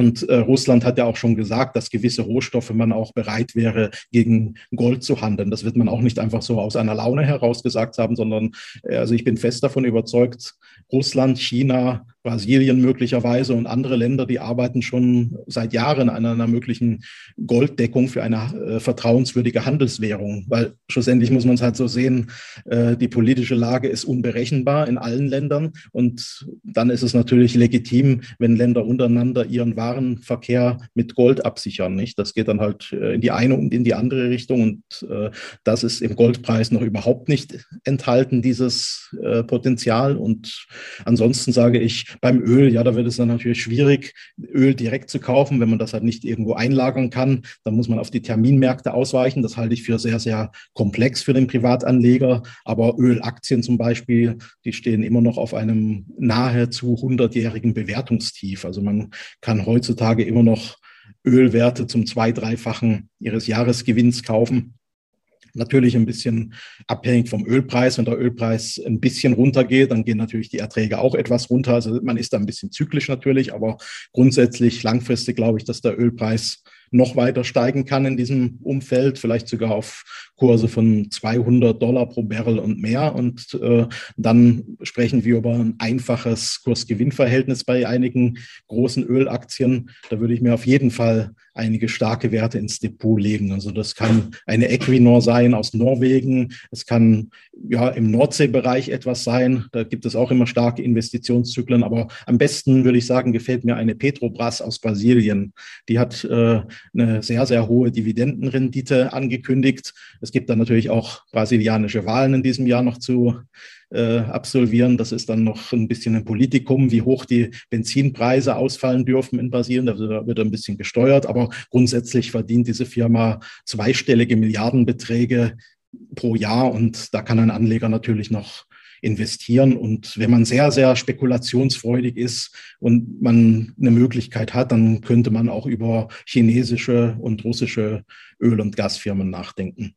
Und 0.02 0.28
äh, 0.30 0.38
Russland 0.38 0.84
hat 0.84 0.98
ja 0.98 1.06
auch 1.06 1.16
schon 1.16 1.36
gesagt, 1.36 1.76
dass 1.76 1.92
gewisse 1.92 2.24
Rohstoffe 2.24 2.74
man 2.74 2.92
auch 2.92 3.14
bereit 3.14 3.56
wäre, 3.56 3.92
gegen 4.12 4.56
Gold 4.76 5.04
zu 5.04 5.22
handeln. 5.22 5.52
Das 5.52 5.64
wird 5.64 5.78
man 5.78 5.88
auch 5.88 6.02
nicht 6.02 6.18
einfach 6.18 6.42
so 6.42 6.60
aus 6.60 6.76
einer 6.76 6.96
Laune 6.96 7.24
heraus 7.24 7.62
gesagt 7.62 8.00
haben, 8.00 8.16
sondern 8.16 8.54
äh, 8.82 8.96
also 8.96 9.14
ich 9.14 9.24
bin 9.24 9.38
fest 9.38 9.64
davon 9.64 9.86
überzeugt, 9.86 10.56
Russland, 10.92 11.38
China, 11.38 12.08
Brasilien 12.24 12.82
möglicherweise 12.82 13.54
und 13.54 13.66
andere 13.66 13.96
Länder, 13.96 14.26
die 14.26 14.40
arbeiten 14.40 14.82
schon 14.82 15.38
seit 15.48 15.74
Jahren 15.74 16.10
an 16.10 16.26
einer 16.26 16.48
möglichen 16.48 17.04
Golddeckung 17.46 18.08
für 18.08 18.22
eine 18.22 18.54
äh, 18.54 18.80
vertrauenswürdige 18.80 19.66
Handelswährung. 19.66 20.46
Weil 20.48 20.74
schlussendlich 20.90 21.32
muss 21.32 21.46
man 21.46 21.56
es 21.56 21.62
halt 21.62 21.76
so 21.76 21.88
sehen, 21.88 22.32
äh, 22.66 22.96
die 22.96 23.08
politische 23.08 23.56
Lage 23.56 23.88
ist 23.88 24.04
unberechenbar 24.04 24.88
in 24.88 24.98
allen 24.98 25.28
Ländern. 25.28 25.72
Und 25.92 26.46
dann 26.64 26.90
ist 26.90 27.02
es 27.02 27.14
natürlich 27.14 27.56
legitim, 27.56 28.22
wenn 28.38 28.56
Länder 28.56 28.86
untereinander 28.86 29.46
ihren 29.46 29.76
Warenverkehr 29.76 30.78
mit 30.94 31.16
Gold 31.16 31.44
absichern. 31.46 31.96
Nicht? 31.96 32.20
Das 32.20 32.34
geht 32.34 32.48
dann 32.48 32.60
halt 32.60 32.92
äh, 32.94 33.16
in 33.16 33.22
die 33.22 33.32
eine 33.32 33.56
und 33.56 33.74
in 33.74 33.84
die 33.84 33.96
andere 33.96 34.30
Richtung. 34.30 34.62
Und 34.62 35.10
äh, 35.10 35.32
das 35.64 35.84
ist 35.84 36.02
im 36.02 36.16
Goldpreis 36.16 36.72
noch 36.72 36.82
überhaupt 36.82 37.30
nicht 37.30 37.66
enthalten, 37.84 38.42
dieses 38.42 39.16
äh, 39.24 39.44
Potenzial. 39.44 40.18
Und 40.18 40.68
ansonsten 41.06 41.52
sage 41.52 41.80
ich, 41.80 42.11
beim 42.20 42.42
Öl, 42.42 42.72
ja, 42.74 42.84
da 42.84 42.96
wird 42.96 43.08
es 43.08 43.18
dann 43.18 43.30
natürlich 43.30 43.62
schwierig, 43.62 44.14
Öl 44.54 44.76
direkt 44.76 45.10
zu 45.10 45.20
kaufen, 45.20 45.60
wenn 45.60 45.70
man 45.70 45.80
das 45.80 45.94
halt 45.94 46.04
nicht 46.04 46.26
irgendwo 46.26 46.54
einlagern 46.54 47.10
kann. 47.10 47.44
Dann 47.64 47.76
muss 47.76 47.88
man 47.88 48.00
auf 48.00 48.12
die 48.12 48.22
Terminmärkte 48.22 48.94
ausweichen. 48.94 49.44
Das 49.44 49.58
halte 49.58 49.74
ich 49.74 49.84
für 49.84 50.00
sehr, 50.00 50.20
sehr 50.20 50.52
komplex 50.74 51.22
für 51.22 51.34
den 51.34 51.48
Privatanleger. 51.48 52.44
Aber 52.66 52.96
Ölaktien 52.98 53.64
zum 53.64 53.78
Beispiel, 53.78 54.38
die 54.66 54.74
stehen 54.74 55.04
immer 55.04 55.22
noch 55.22 55.38
auf 55.38 55.54
einem 55.54 56.06
nahezu 56.18 56.96
100-jährigen 56.96 57.74
Bewertungstief. 57.74 58.66
Also 58.66 58.82
man 58.82 59.12
kann 59.42 59.66
heutzutage 59.66 60.24
immer 60.24 60.44
noch 60.44 60.78
Ölwerte 61.26 61.88
zum 61.88 62.06
zwei-, 62.06 62.32
dreifachen 62.32 63.10
ihres 63.20 63.48
Jahresgewinns 63.48 64.24
kaufen. 64.24 64.76
Natürlich 65.54 65.96
ein 65.96 66.06
bisschen 66.06 66.54
abhängig 66.88 67.30
vom 67.30 67.46
Ölpreis. 67.46 67.98
Wenn 67.98 68.06
der 68.06 68.20
Ölpreis 68.20 68.82
ein 68.86 69.00
bisschen 69.00 69.34
runtergeht, 69.34 69.92
dann 69.92 70.06
gehen 70.06 70.18
natürlich 70.18 70.50
die 70.50 70.60
Erträge 70.60 71.00
auch 71.00 71.16
etwas 71.16 71.50
runter. 71.50 71.74
Also 71.74 72.00
man 72.02 72.18
ist 72.18 72.34
da 72.34 72.38
ein 72.38 72.46
bisschen 72.46 72.72
zyklisch 72.72 73.08
natürlich, 73.08 73.54
aber 73.54 73.78
grundsätzlich 74.14 74.84
langfristig 74.84 75.36
glaube 75.36 75.60
ich, 75.60 75.66
dass 75.66 75.82
der 75.82 76.00
Ölpreis 76.00 76.64
noch 76.92 77.16
weiter 77.16 77.46
steigen 77.46 77.86
kann 77.86 78.06
in 78.06 78.18
diesem 78.18 78.60
Umfeld, 78.62 79.18
vielleicht 79.18 79.48
sogar 79.48 79.72
auf 79.72 80.32
Kurse 80.36 80.68
von 80.68 81.10
200 81.10 81.82
Dollar 81.82 82.10
pro 82.10 82.24
Barrel 82.24 82.60
und 82.60 82.82
mehr. 82.82 83.16
Und 83.16 83.58
äh, 83.62 83.88
dann 84.18 84.78
sprechen 84.84 85.24
wir 85.24 85.38
über 85.38 85.54
ein 85.54 85.76
einfaches 85.80 86.62
Kurs-Gewinn-Verhältnis 86.64 87.64
bei 87.64 87.88
einigen 87.88 88.40
großen 88.68 89.06
Ölaktien. 89.06 89.92
Da 90.10 90.20
würde 90.20 90.34
ich 90.34 90.42
mir 90.42 90.54
auf 90.54 90.66
jeden 90.66 90.92
Fall 90.92 91.34
einige 91.54 91.90
starke 91.90 92.32
Werte 92.32 92.58
ins 92.58 92.80
Depot 92.80 93.20
legen. 93.20 93.52
Also 93.52 93.72
das 93.72 93.96
kann 93.96 94.32
eine 94.46 94.70
Equinor 94.70 95.22
sein 95.22 95.54
aus 95.54 95.74
Norwegen. 95.74 96.54
Es 96.72 96.86
kann 96.86 97.32
ja 97.70 97.90
im 97.90 98.12
Nordseebereich 98.12 98.90
etwas 98.90 99.24
sein. 99.24 99.66
Da 99.72 99.84
gibt 99.84 100.06
es 100.06 100.16
auch 100.16 100.32
immer 100.32 100.48
starke 100.48 100.82
Investitionszyklen. 100.82 101.84
Aber 101.84 102.08
am 102.26 102.38
besten 102.38 102.84
würde 102.84 102.98
ich 102.98 103.06
sagen, 103.06 103.34
gefällt 103.34 103.66
mir 103.66 103.76
eine 103.76 103.96
Petrobras 103.96 104.62
aus 104.62 104.80
Brasilien. 104.80 105.54
Die 105.90 106.00
hat 106.00 106.24
äh, 106.24 106.62
eine 106.94 107.22
sehr, 107.24 107.46
sehr 107.46 107.68
hohe 107.68 107.92
Dividendenrendite 107.92 109.14
angekündigt. 109.14 109.94
Es 110.22 110.32
gibt 110.32 110.50
dann 110.50 110.60
natürlich 110.60 110.90
auch 110.90 111.26
brasilianische 111.32 112.06
Wahlen 112.06 112.36
in 112.36 112.44
diesem 112.44 112.68
Jahr 112.68 112.84
noch 112.84 112.98
zu 112.98 113.40
äh, 113.92 114.20
absolvieren. 114.20 114.98
Das 114.98 115.12
ist 115.12 115.30
dann 115.30 115.44
noch 115.44 115.72
ein 115.72 115.88
bisschen 115.88 116.16
ein 116.16 116.26
Politikum, 116.26 116.92
wie 116.92 117.02
hoch 117.02 117.26
die 117.26 117.52
Benzinpreise 117.70 118.56
ausfallen 118.56 119.06
dürfen 119.06 119.40
in 119.40 119.50
Brasilien. 119.50 119.86
Da 119.86 119.98
wird 119.98 120.40
ein 120.40 120.52
bisschen 120.52 120.78
gesteuert, 120.78 121.26
aber 121.26 121.50
grundsätzlich 121.70 122.32
verdient 122.32 122.68
diese 122.68 122.86
Firma 122.86 123.40
zweistellige 123.66 124.36
Milliardenbeträge 124.36 125.58
pro 126.16 126.36
Jahr 126.36 126.72
und 126.72 127.14
da 127.14 127.22
kann 127.22 127.40
ein 127.40 127.52
Anleger 127.52 127.90
natürlich 127.90 128.32
noch 128.32 128.66
investieren. 129.02 129.76
Und 129.76 130.18
wenn 130.18 130.32
man 130.32 130.46
sehr, 130.46 130.72
sehr 130.72 130.96
spekulationsfreudig 130.96 132.18
ist 132.18 132.56
und 132.80 133.22
man 133.22 133.74
eine 133.80 133.92
Möglichkeit 133.92 134.54
hat, 134.54 134.72
dann 134.72 135.02
könnte 135.02 135.32
man 135.32 135.50
auch 135.50 135.66
über 135.66 136.08
chinesische 136.26 137.18
und 137.20 137.44
russische 137.44 138.06
Öl- 138.40 138.62
und 138.62 138.76
Gasfirmen 138.76 139.30
nachdenken. 139.30 139.96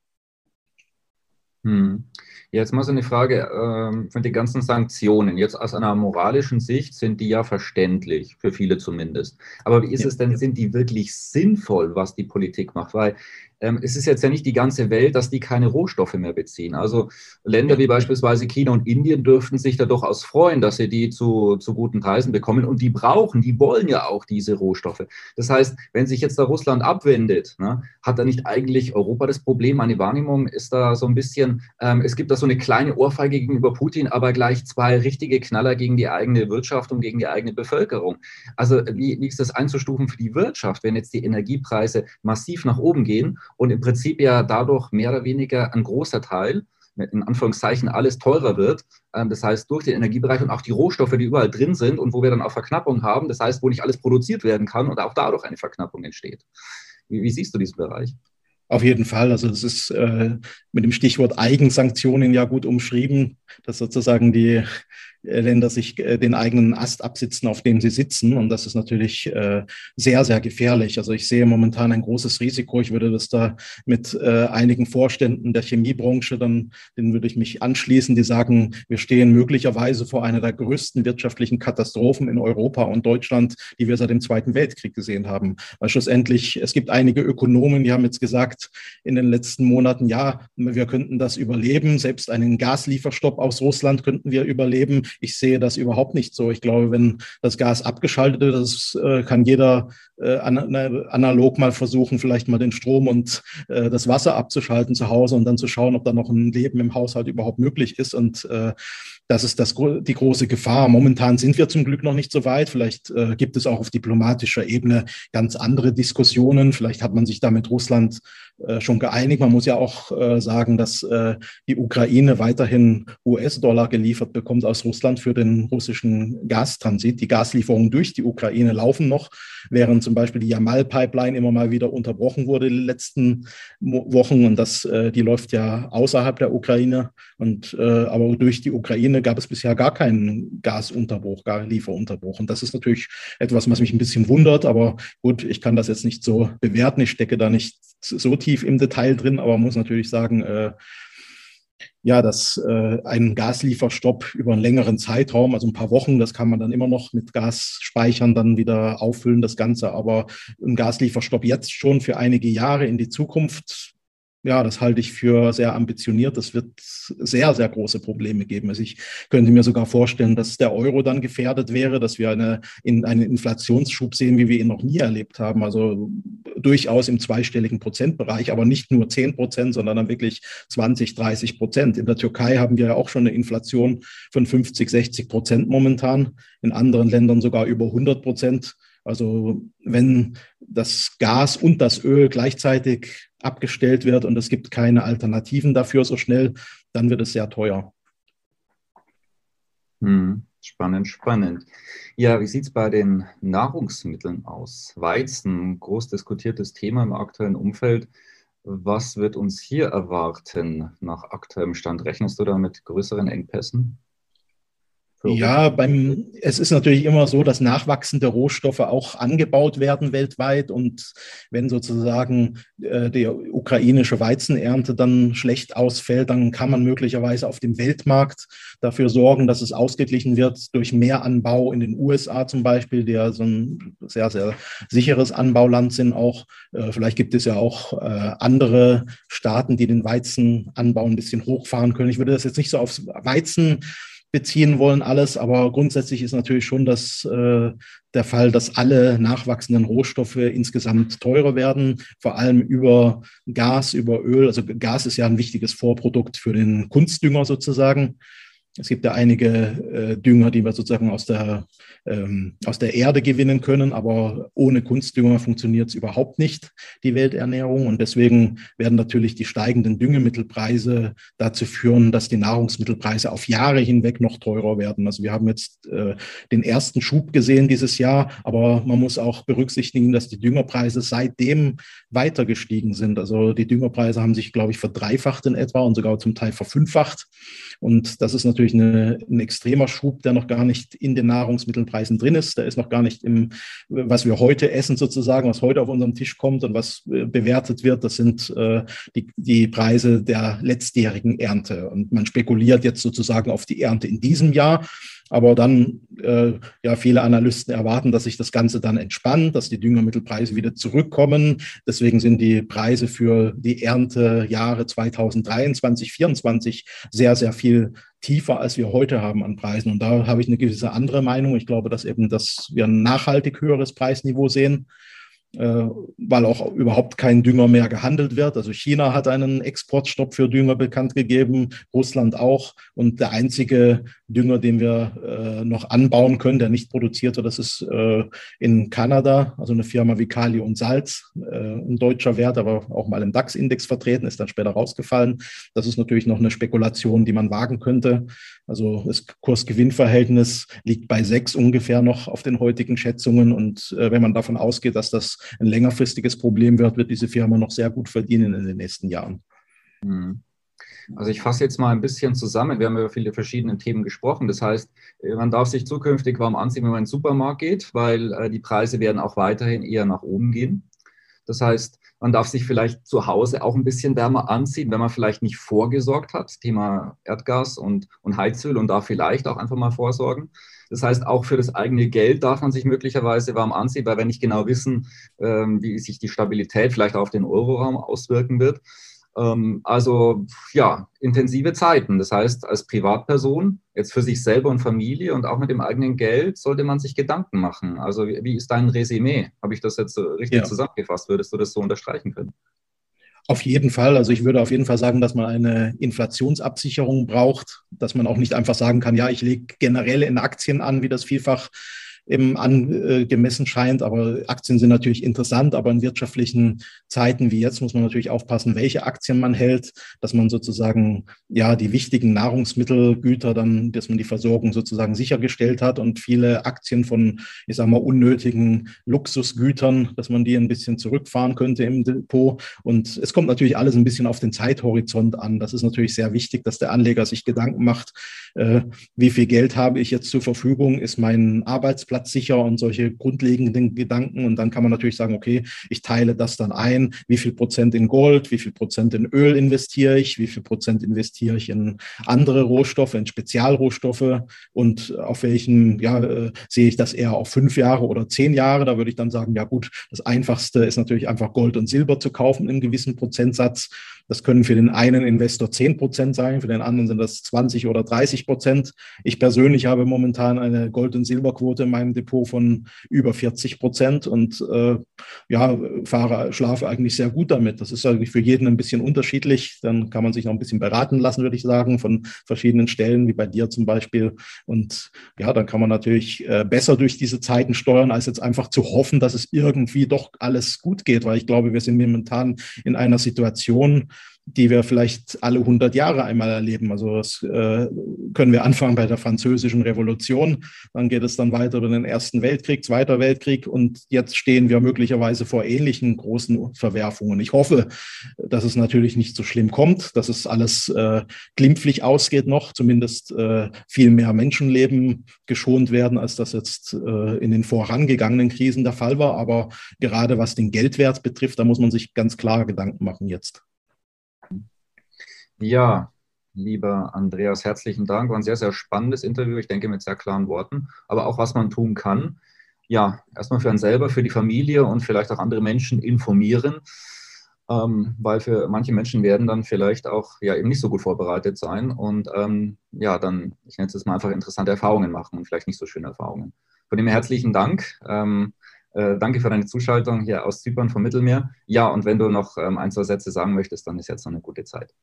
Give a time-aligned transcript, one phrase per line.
[1.65, 2.05] Hm.
[2.55, 5.37] Jetzt mal so eine Frage ähm, von den ganzen Sanktionen.
[5.37, 9.39] Jetzt aus einer moralischen Sicht sind die ja verständlich, für viele zumindest.
[9.65, 10.37] Aber wie ist ja, es denn, ja.
[10.37, 12.95] sind die wirklich sinnvoll, was die Politik macht?
[12.95, 13.17] Weil
[13.65, 16.75] ähm, es ist jetzt ja nicht die ganze Welt, dass die keine Rohstoffe mehr beziehen.
[16.75, 17.09] Also
[17.45, 21.57] Länder wie beispielsweise China und Indien dürften sich da durchaus freuen, dass sie die zu,
[21.57, 22.65] zu guten Preisen bekommen.
[22.65, 25.07] Und die brauchen, die wollen ja auch diese Rohstoffe.
[25.37, 29.39] Das heißt, wenn sich jetzt da Russland abwendet, ne, hat da nicht eigentlich Europa das
[29.39, 29.79] Problem?
[29.79, 33.41] Meine Wahrnehmung ist da so ein bisschen, ähm, es gibt da so eine kleine Ohrfeige
[33.41, 37.55] gegenüber Putin, aber gleich zwei richtige Knaller gegen die eigene Wirtschaft und gegen die eigene
[37.55, 38.19] Bevölkerung.
[38.57, 42.79] Also wie, wie ist das einzustufen für die Wirtschaft, wenn jetzt die Energiepreise massiv nach
[42.79, 47.89] oben gehen und im Prinzip ja dadurch mehr oder weniger ein großer Teil, in Anführungszeichen
[47.89, 48.85] alles teurer wird.
[49.15, 52.13] Ähm, das heißt, durch den Energiebereich und auch die Rohstoffe, die überall drin sind und
[52.13, 55.01] wo wir dann auch Verknappung haben, das heißt, wo nicht alles produziert werden kann und
[55.01, 56.45] auch dadurch eine Verknappung entsteht.
[57.09, 58.15] Wie, wie siehst du diesen Bereich?
[58.69, 59.31] Auf jeden Fall.
[59.31, 60.37] Also das ist äh,
[60.73, 64.63] mit dem Stichwort Eigensanktionen ja gut umschrieben, dass sozusagen die
[65.27, 68.35] äh, Länder sich äh, den eigenen Ast absitzen, auf dem sie sitzen.
[68.35, 69.65] Und das ist natürlich äh,
[69.97, 70.99] sehr, sehr gefährlich.
[70.99, 72.81] Also ich sehe momentan ein großes Risiko.
[72.81, 73.57] Ich würde das da
[73.87, 79.33] mit einigen Vorständen der Chemiebranche, dann, denen würde ich mich anschließen, die sagen, wir stehen
[79.33, 84.21] möglicherweise vor einer der größten wirtschaftlichen Katastrophen in Europa und Deutschland, die wir seit dem
[84.21, 85.57] Zweiten Weltkrieg gesehen haben.
[85.79, 88.54] Weil schlussendlich, es gibt einige Ökonomen, die haben jetzt gesagt
[89.03, 91.99] in den letzten Monaten, ja, wir könnten das überleben.
[91.99, 95.03] Selbst einen Gaslieferstopp aus Russland könnten wir überleben.
[95.21, 96.51] Ich sehe das überhaupt nicht so.
[96.51, 99.89] Ich glaube, wenn das Gas abgeschaltet ist, das äh, kann jeder
[100.21, 105.37] äh, analog mal versuchen, vielleicht mal den Strom und äh, das Wasser abzuschalten zu Hause
[105.37, 108.15] und dann zu schauen, ob da noch ein Leben im Haushalt überhaupt möglich ist.
[108.15, 108.73] Und äh,
[109.29, 110.89] das ist das, die große Gefahr.
[110.89, 112.69] Momentan sind wir zum Glück noch nicht so weit.
[112.69, 116.73] Vielleicht äh, gibt es auch auf diplomatischer Ebene ganz andere Diskussionen.
[116.73, 118.44] Vielleicht hat man sich da mit Russland äh,
[118.79, 119.41] schon geeinigt.
[119.41, 121.37] Man muss ja auch äh, sagen, dass äh,
[121.69, 127.21] die Ukraine weiterhin US-Dollar geliefert bekommt aus Russland für den russischen Gastransit.
[127.21, 129.31] Die Gaslieferungen durch die Ukraine laufen noch,
[129.71, 133.47] während zum Beispiel die Jamal-Pipeline immer mal wieder unterbrochen wurde in den letzten
[133.81, 134.45] Wochen.
[134.45, 137.11] Und das, äh, die läuft ja außerhalb der Ukraine.
[137.39, 142.41] Und, äh, aber durch die Ukraine gab es bisher gar keinen Gasunterbruch, gar Lieferunterbruch.
[142.41, 143.09] Und das ist natürlich
[143.39, 144.65] etwas, was mich ein bisschen wundert.
[144.65, 147.01] Aber gut, ich kann das jetzt nicht so bewerten.
[147.01, 150.73] Ich stecke da nicht so tief im Detail drin, aber muss natürlich sagen, äh,
[152.03, 156.51] ja, dass äh, ein Gaslieferstopp über einen längeren Zeitraum, also ein paar Wochen, das kann
[156.51, 159.93] man dann immer noch mit Gasspeichern dann wieder auffüllen, das Ganze.
[159.93, 160.27] Aber
[160.63, 163.95] ein Gaslieferstopp jetzt schon für einige Jahre in die Zukunft,
[164.45, 166.37] ja, das halte ich für sehr ambitioniert.
[166.37, 168.69] Das wird sehr, sehr große Probleme geben.
[168.69, 168.99] Also ich
[169.31, 173.23] könnte mir sogar vorstellen, dass der Euro dann gefährdet wäre, dass wir eine, in, einen
[173.23, 175.65] Inflationsschub sehen, wie wir ihn noch nie erlebt haben.
[175.65, 176.11] Also
[176.57, 181.97] durchaus im zweistelligen Prozentbereich, aber nicht nur 10 Prozent, sondern dann wirklich 20, 30 Prozent.
[181.97, 186.33] In der Türkei haben wir ja auch schon eine Inflation von 50, 60 Prozent momentan.
[186.61, 188.77] In anderen Ländern sogar über 100 Prozent.
[189.05, 195.75] Also wenn das Gas und das Öl gleichzeitig abgestellt wird und es gibt keine Alternativen
[195.75, 196.55] dafür so schnell,
[196.93, 197.93] dann wird es sehr teuer.
[200.01, 201.65] Hm, spannend, spannend.
[202.17, 204.93] Ja, wie sieht es bei den Nahrungsmitteln aus?
[204.97, 208.09] Weizen, groß diskutiertes Thema im aktuellen Umfeld.
[208.65, 212.05] Was wird uns hier erwarten nach aktuellem Stand?
[212.05, 213.99] Rechnest du da mit größeren Engpässen?
[215.27, 220.71] Ja, beim, es ist natürlich immer so, dass nachwachsende Rohstoffe auch angebaut werden weltweit.
[220.71, 221.13] Und
[221.51, 227.79] wenn sozusagen äh, die ukrainische Weizenernte dann schlecht ausfällt, dann kann man möglicherweise auf dem
[227.79, 228.47] Weltmarkt
[228.83, 233.13] dafür sorgen, dass es ausgeglichen wird durch mehr Anbau in den USA zum Beispiel, die
[233.13, 234.55] ja so ein sehr, sehr
[234.91, 236.45] sicheres Anbauland sind auch.
[236.73, 241.95] Äh, vielleicht gibt es ja auch äh, andere Staaten, die den Weizenanbau ein bisschen hochfahren
[241.95, 242.11] können.
[242.11, 243.81] Ich würde das jetzt nicht so aufs Weizen
[244.35, 245.37] beziehen wollen, alles.
[245.37, 247.71] Aber grundsätzlich ist natürlich schon das, äh,
[248.15, 253.23] der Fall, dass alle nachwachsenden Rohstoffe insgesamt teurer werden, vor allem über
[253.53, 254.49] Gas, über Öl.
[254.49, 258.19] Also Gas ist ja ein wichtiges Vorprodukt für den Kunstdünger sozusagen.
[258.77, 261.65] Es gibt ja einige äh, Dünger, die wir sozusagen aus der,
[262.07, 266.73] ähm, aus der Erde gewinnen können, aber ohne Kunstdünger funktioniert es überhaupt nicht,
[267.05, 267.87] die Welternährung.
[267.87, 274.21] Und deswegen werden natürlich die steigenden Düngemittelpreise dazu führen, dass die Nahrungsmittelpreise auf Jahre hinweg
[274.21, 275.07] noch teurer werden.
[275.07, 276.17] Also wir haben jetzt äh,
[276.51, 281.77] den ersten Schub gesehen dieses Jahr, aber man muss auch berücksichtigen, dass die Düngerpreise seitdem
[282.11, 283.21] weiter gestiegen sind.
[283.21, 287.27] Also die Düngerpreise haben sich, glaube ich, verdreifacht in etwa und sogar zum Teil verfünffacht.
[287.81, 292.17] Und das ist natürlich eine, ein extremer Schub, der noch gar nicht in den Nahrungsmittelpreisen
[292.19, 292.57] drin ist.
[292.57, 293.51] Der ist noch gar nicht im,
[293.89, 297.85] was wir heute essen sozusagen, was heute auf unserem Tisch kommt und was äh, bewertet
[297.85, 298.05] wird.
[298.05, 298.85] Das sind äh,
[299.15, 301.91] die, die Preise der letztjährigen Ernte.
[301.91, 304.87] Und man spekuliert jetzt sozusagen auf die Ernte in diesem Jahr.
[305.31, 309.81] Aber dann, äh, ja, viele Analysten erwarten, dass sich das Ganze dann entspannt, dass die
[309.81, 311.63] Düngermittelpreise wieder zurückkommen.
[311.87, 318.93] Deswegen sind die Preise für die Erntejahre 2023, 2024 sehr, sehr viel tiefer, als wir
[318.93, 319.93] heute haben an Preisen.
[319.93, 321.57] Und da habe ich eine gewisse andere Meinung.
[321.57, 324.87] Ich glaube, dass eben, dass wir ein nachhaltig höheres Preisniveau sehen
[325.57, 328.57] weil auch überhaupt kein Dünger mehr gehandelt wird.
[328.57, 332.75] Also China hat einen Exportstopp für Dünger bekannt gegeben, Russland auch.
[332.95, 337.59] Und der einzige Dünger, den wir äh, noch anbauen können, der nicht produziert wird, das
[337.59, 338.25] ist äh,
[338.59, 343.09] in Kanada, also eine Firma wie Kali und Salz, äh, ein deutscher Wert, aber auch
[343.09, 345.39] mal im DAX-Index vertreten, ist dann später rausgefallen.
[345.75, 348.27] Das ist natürlich noch eine Spekulation, die man wagen könnte.
[348.67, 353.53] Also das Kurs-Gewinn-Verhältnis liegt bei sechs ungefähr noch auf den heutigen Schätzungen.
[353.53, 357.59] Und äh, wenn man davon ausgeht, dass das ein längerfristiges Problem wird, wird diese Firma
[357.59, 359.43] noch sehr gut verdienen in den nächsten Jahren.
[360.03, 360.43] Mhm.
[361.17, 362.79] Also ich fasse jetzt mal ein bisschen zusammen.
[362.79, 364.49] Wir haben über viele verschiedene Themen gesprochen.
[364.49, 364.91] Das heißt,
[365.23, 368.51] äh, man darf sich zukünftig warm anziehen, wenn man in den Supermarkt geht, weil äh,
[368.51, 370.89] die Preise werden auch weiterhin eher nach oben gehen.
[371.47, 375.11] Das heißt, man darf sich vielleicht zu Hause auch ein bisschen wärmer anziehen, wenn man
[375.11, 379.91] vielleicht nicht vorgesorgt hat, Thema Erdgas und, und Heizöl und da vielleicht auch einfach mal
[379.91, 380.51] vorsorgen.
[380.95, 384.25] Das heißt, auch für das eigene Geld darf man sich möglicherweise warm anziehen, weil wir
[384.25, 385.09] nicht genau wissen,
[385.41, 388.81] ähm, wie sich die Stabilität vielleicht auf den Euroraum auswirken wird.
[389.37, 392.21] Ähm, also ja, intensive Zeiten.
[392.21, 396.17] Das heißt, als Privatperson, jetzt für sich selber und Familie und auch mit dem eigenen
[396.17, 397.99] Geld, sollte man sich Gedanken machen.
[397.99, 399.51] Also wie, ist dein Resümee?
[399.61, 400.65] Habe ich das jetzt richtig ja.
[400.65, 401.29] zusammengefasst?
[401.29, 402.53] Würdest du das so unterstreichen können?
[403.47, 404.17] Auf jeden Fall.
[404.17, 408.39] Also ich würde auf jeden Fall sagen, dass man eine Inflationsabsicherung braucht, dass man auch
[408.39, 411.69] nicht einfach sagen kann, ja, ich lege generell in Aktien an, wie das vielfach
[412.27, 414.03] eben angemessen scheint.
[414.03, 418.75] Aber Aktien sind natürlich interessant, aber in wirtschaftlichen Zeiten wie jetzt muss man natürlich aufpassen,
[418.75, 424.25] welche Aktien man hält, dass man sozusagen ja die wichtigen Nahrungsmittelgüter dann, dass man die
[424.25, 430.45] Versorgung sozusagen sichergestellt hat und viele Aktien von, ich sag mal, unnötigen Luxusgütern, dass man
[430.45, 432.63] die ein bisschen zurückfahren könnte im Depot.
[432.83, 435.59] Und es kommt natürlich alles ein bisschen auf den Zeithorizont an.
[435.59, 438.13] Das ist natürlich sehr wichtig, dass der Anleger sich Gedanken macht,
[438.55, 438.83] äh,
[439.17, 443.95] wie viel Geld habe ich jetzt zur Verfügung, ist mein Arbeitsplatz sicher und solche grundlegenden
[443.95, 444.45] Gedanken.
[444.45, 447.95] Und dann kann man natürlich sagen, okay, ich teile das dann ein, wie viel Prozent
[447.95, 451.99] in Gold, wie viel Prozent in Öl investiere ich, wie viel Prozent investiere ich in
[452.27, 457.77] andere Rohstoffe, in Spezialrohstoffe und auf welchen, ja, äh, sehe ich das eher auf fünf
[457.77, 458.85] Jahre oder zehn Jahre.
[458.85, 462.21] Da würde ich dann sagen, ja gut, das Einfachste ist natürlich einfach Gold und Silber
[462.21, 463.91] zu kaufen in gewissen Prozentsatz.
[464.27, 467.87] Das können für den einen Investor 10 Prozent sein, für den anderen sind das 20
[467.87, 468.93] oder 30 Prozent.
[469.23, 474.27] Ich persönlich habe momentan eine Gold- und Silberquote in meinem Depot von über 40 Prozent
[474.27, 474.97] und äh,
[475.49, 477.81] ja, fahre, schlafe eigentlich sehr gut damit.
[477.81, 479.79] Das ist eigentlich für jeden ein bisschen unterschiedlich.
[479.83, 483.27] Dann kann man sich noch ein bisschen beraten lassen, würde ich sagen, von verschiedenen Stellen,
[483.27, 484.35] wie bei dir zum Beispiel.
[484.67, 488.69] Und ja, dann kann man natürlich äh, besser durch diese Zeiten steuern, als jetzt einfach
[488.69, 492.57] zu hoffen, dass es irgendwie doch alles gut geht, weil ich glaube, wir sind momentan
[492.85, 494.09] in einer Situation,
[494.47, 496.93] die wir vielleicht alle 100 Jahre einmal erleben.
[496.93, 497.89] Also das äh,
[498.35, 502.43] können wir anfangen bei der Französischen Revolution, dann geht es dann weiter über den Ersten
[502.43, 507.41] Weltkrieg, Zweiter Weltkrieg und jetzt stehen wir möglicherweise vor ähnlichen großen Verwerfungen.
[507.41, 507.89] Ich hoffe,
[508.37, 511.23] dass es natürlich nicht so schlimm kommt, dass es alles äh,
[511.57, 517.51] glimpflich ausgeht noch, zumindest äh, viel mehr Menschenleben geschont werden, als das jetzt äh, in
[517.51, 519.37] den vorangegangenen Krisen der Fall war.
[519.37, 523.63] Aber gerade was den Geldwert betrifft, da muss man sich ganz klar Gedanken machen jetzt.
[525.65, 526.13] Ja,
[526.53, 528.29] lieber Andreas, herzlichen Dank.
[528.29, 529.57] War ein sehr, sehr spannendes Interview.
[529.57, 532.39] Ich denke mit sehr klaren Worten, aber auch was man tun kann.
[532.87, 536.81] Ja, erstmal für einen selber, für die Familie und vielleicht auch andere Menschen informieren,
[537.71, 541.57] ähm, weil für manche Menschen werden dann vielleicht auch ja eben nicht so gut vorbereitet
[541.57, 545.67] sein und ähm, ja, dann, ich nenne es mal einfach interessante Erfahrungen machen und vielleicht
[545.67, 546.53] nicht so schöne Erfahrungen.
[546.91, 547.99] Von dem her herzlichen Dank.
[548.07, 548.53] Ähm,
[548.93, 551.51] äh, danke für deine Zuschaltung hier aus Zypern vom Mittelmeer.
[551.65, 554.33] Ja, und wenn du noch ähm, ein, zwei Sätze sagen möchtest, dann ist jetzt noch
[554.33, 554.95] eine gute Zeit.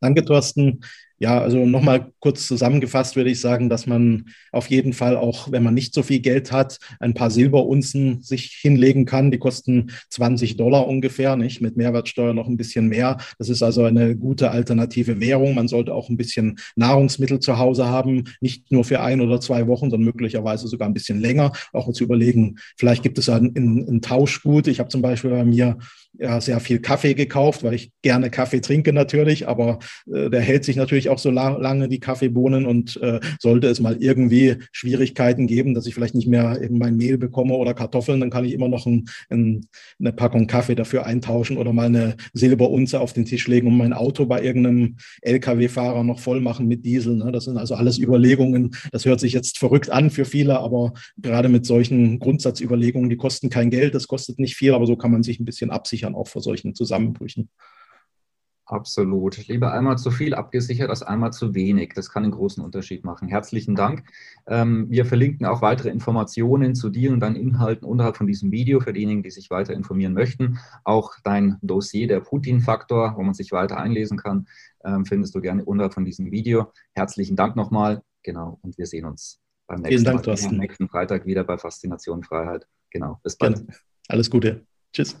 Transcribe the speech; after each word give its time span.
Danke, 0.00 0.24
Thorsten. 0.24 0.80
Ja, 1.22 1.38
also 1.38 1.66
nochmal 1.66 2.12
kurz 2.18 2.46
zusammengefasst 2.46 3.14
würde 3.14 3.28
ich 3.28 3.42
sagen, 3.42 3.68
dass 3.68 3.86
man 3.86 4.24
auf 4.52 4.70
jeden 4.70 4.94
Fall 4.94 5.18
auch, 5.18 5.52
wenn 5.52 5.62
man 5.62 5.74
nicht 5.74 5.92
so 5.92 6.02
viel 6.02 6.20
Geld 6.20 6.50
hat, 6.50 6.78
ein 6.98 7.12
paar 7.12 7.30
Silberunzen 7.30 8.22
sich 8.22 8.58
hinlegen 8.62 9.04
kann. 9.04 9.30
Die 9.30 9.38
kosten 9.38 9.90
20 10.08 10.56
Dollar 10.56 10.88
ungefähr, 10.88 11.36
nicht? 11.36 11.60
Mit 11.60 11.76
Mehrwertsteuer 11.76 12.32
noch 12.32 12.48
ein 12.48 12.56
bisschen 12.56 12.88
mehr. 12.88 13.18
Das 13.38 13.50
ist 13.50 13.62
also 13.62 13.84
eine 13.84 14.16
gute 14.16 14.50
alternative 14.50 15.20
Währung. 15.20 15.54
Man 15.54 15.68
sollte 15.68 15.92
auch 15.92 16.08
ein 16.08 16.16
bisschen 16.16 16.58
Nahrungsmittel 16.74 17.38
zu 17.38 17.58
Hause 17.58 17.86
haben, 17.86 18.24
nicht 18.40 18.72
nur 18.72 18.84
für 18.84 19.02
ein 19.02 19.20
oder 19.20 19.42
zwei 19.42 19.66
Wochen, 19.66 19.90
sondern 19.90 20.06
möglicherweise 20.06 20.68
sogar 20.68 20.88
ein 20.88 20.94
bisschen 20.94 21.20
länger. 21.20 21.52
Auch 21.74 21.92
zu 21.92 22.02
überlegen, 22.02 22.56
vielleicht 22.78 23.02
gibt 23.02 23.18
es 23.18 23.28
ein, 23.28 23.52
ein, 23.54 23.86
ein 23.86 24.00
Tauschgut. 24.00 24.68
Ich 24.68 24.80
habe 24.80 24.88
zum 24.88 25.02
Beispiel 25.02 25.28
bei 25.28 25.44
mir 25.44 25.76
ja, 26.18 26.40
sehr 26.40 26.60
viel 26.60 26.80
Kaffee 26.80 27.14
gekauft, 27.14 27.62
weil 27.62 27.74
ich 27.74 27.92
gerne 28.02 28.30
Kaffee 28.30 28.60
trinke 28.60 28.92
natürlich, 28.92 29.48
aber 29.48 29.78
äh, 30.12 30.28
der 30.30 30.40
hält 30.40 30.64
sich 30.64 30.76
natürlich 30.76 31.09
auch 31.10 31.18
so 31.18 31.30
la 31.30 31.50
lange, 31.50 31.88
die 31.88 32.00
Kaffeebohnen 32.00 32.66
und 32.66 32.96
äh, 33.02 33.20
sollte 33.38 33.68
es 33.68 33.80
mal 33.80 33.96
irgendwie 34.00 34.56
Schwierigkeiten 34.72 35.46
geben, 35.46 35.74
dass 35.74 35.86
ich 35.86 35.94
vielleicht 35.94 36.14
nicht 36.14 36.28
mehr 36.28 36.60
eben 36.62 36.78
mein 36.78 36.96
Mehl 36.96 37.18
bekomme 37.18 37.54
oder 37.54 37.74
Kartoffeln, 37.74 38.20
dann 38.20 38.30
kann 38.30 38.44
ich 38.44 38.52
immer 38.52 38.68
noch 38.68 38.86
ein, 38.86 39.08
ein, 39.28 39.66
eine 39.98 40.12
Packung 40.12 40.46
Kaffee 40.46 40.74
dafür 40.74 41.06
eintauschen 41.06 41.56
oder 41.56 41.72
mal 41.72 41.86
eine 41.86 42.16
Silberunze 42.32 43.00
auf 43.00 43.12
den 43.12 43.24
Tisch 43.24 43.46
legen 43.46 43.68
und 43.68 43.76
mein 43.76 43.92
Auto 43.92 44.26
bei 44.26 44.42
irgendeinem 44.42 44.96
Lkw-Fahrer 45.22 46.04
noch 46.04 46.20
voll 46.20 46.40
machen 46.40 46.66
mit 46.66 46.84
Diesel. 46.84 47.16
Ne? 47.16 47.32
Das 47.32 47.44
sind 47.44 47.58
also 47.58 47.74
alles 47.74 47.98
Überlegungen. 47.98 48.70
Das 48.92 49.04
hört 49.04 49.20
sich 49.20 49.32
jetzt 49.32 49.58
verrückt 49.58 49.90
an 49.90 50.10
für 50.10 50.24
viele, 50.24 50.58
aber 50.58 50.92
gerade 51.18 51.48
mit 51.48 51.66
solchen 51.66 52.18
Grundsatzüberlegungen, 52.18 53.10
die 53.10 53.16
kosten 53.16 53.50
kein 53.50 53.70
Geld, 53.70 53.94
das 53.94 54.08
kostet 54.08 54.38
nicht 54.38 54.56
viel, 54.56 54.74
aber 54.74 54.86
so 54.86 54.96
kann 54.96 55.10
man 55.10 55.22
sich 55.22 55.40
ein 55.40 55.44
bisschen 55.44 55.70
absichern 55.70 56.00
absichern, 56.00 56.14
auch 56.14 56.28
vor 56.28 56.42
solchen 56.42 56.74
Zusammenbrüchen. 56.74 57.48
Absolut. 58.70 59.48
Lieber 59.48 59.72
einmal 59.72 59.98
zu 59.98 60.12
viel 60.12 60.32
abgesichert 60.32 60.90
als 60.90 61.02
einmal 61.02 61.32
zu 61.32 61.56
wenig. 61.56 61.92
Das 61.96 62.08
kann 62.08 62.22
einen 62.22 62.30
großen 62.30 62.62
Unterschied 62.62 63.04
machen. 63.04 63.26
Herzlichen 63.26 63.74
Dank. 63.74 64.04
Ähm, 64.46 64.86
wir 64.88 65.06
verlinken 65.06 65.44
auch 65.44 65.60
weitere 65.60 65.88
Informationen 65.88 66.76
zu 66.76 66.88
dir 66.88 67.10
und 67.10 67.18
deinen 67.18 67.34
Inhalten 67.34 67.84
unterhalb 67.84 68.16
von 68.16 68.28
diesem 68.28 68.52
Video 68.52 68.78
für 68.78 68.92
diejenigen, 68.92 69.24
die 69.24 69.30
sich 69.30 69.50
weiter 69.50 69.74
informieren 69.74 70.12
möchten. 70.12 70.60
Auch 70.84 71.14
dein 71.24 71.58
Dossier 71.62 72.06
der 72.06 72.20
Putin-Faktor, 72.20 73.14
wo 73.16 73.22
man 73.24 73.34
sich 73.34 73.50
weiter 73.50 73.76
einlesen 73.76 74.16
kann, 74.16 74.46
ähm, 74.84 75.04
findest 75.04 75.34
du 75.34 75.40
gerne 75.40 75.64
unterhalb 75.64 75.92
von 75.92 76.04
diesem 76.04 76.30
Video. 76.30 76.72
Herzlichen 76.92 77.34
Dank 77.34 77.56
nochmal. 77.56 78.02
Genau. 78.22 78.60
Und 78.62 78.78
wir 78.78 78.86
sehen 78.86 79.04
uns 79.04 79.40
beim 79.66 79.80
nächsten, 79.80 80.04
Dank, 80.04 80.24
Mal, 80.24 80.36
am 80.46 80.56
nächsten 80.58 80.88
Freitag 80.88 81.26
wieder 81.26 81.42
bei 81.42 81.58
Faszination 81.58 82.22
Freiheit. 82.22 82.68
Genau. 82.90 83.18
Bis 83.24 83.36
bald. 83.36 83.64
Alles 84.06 84.30
Gute. 84.30 84.64
Tschüss. 84.92 85.20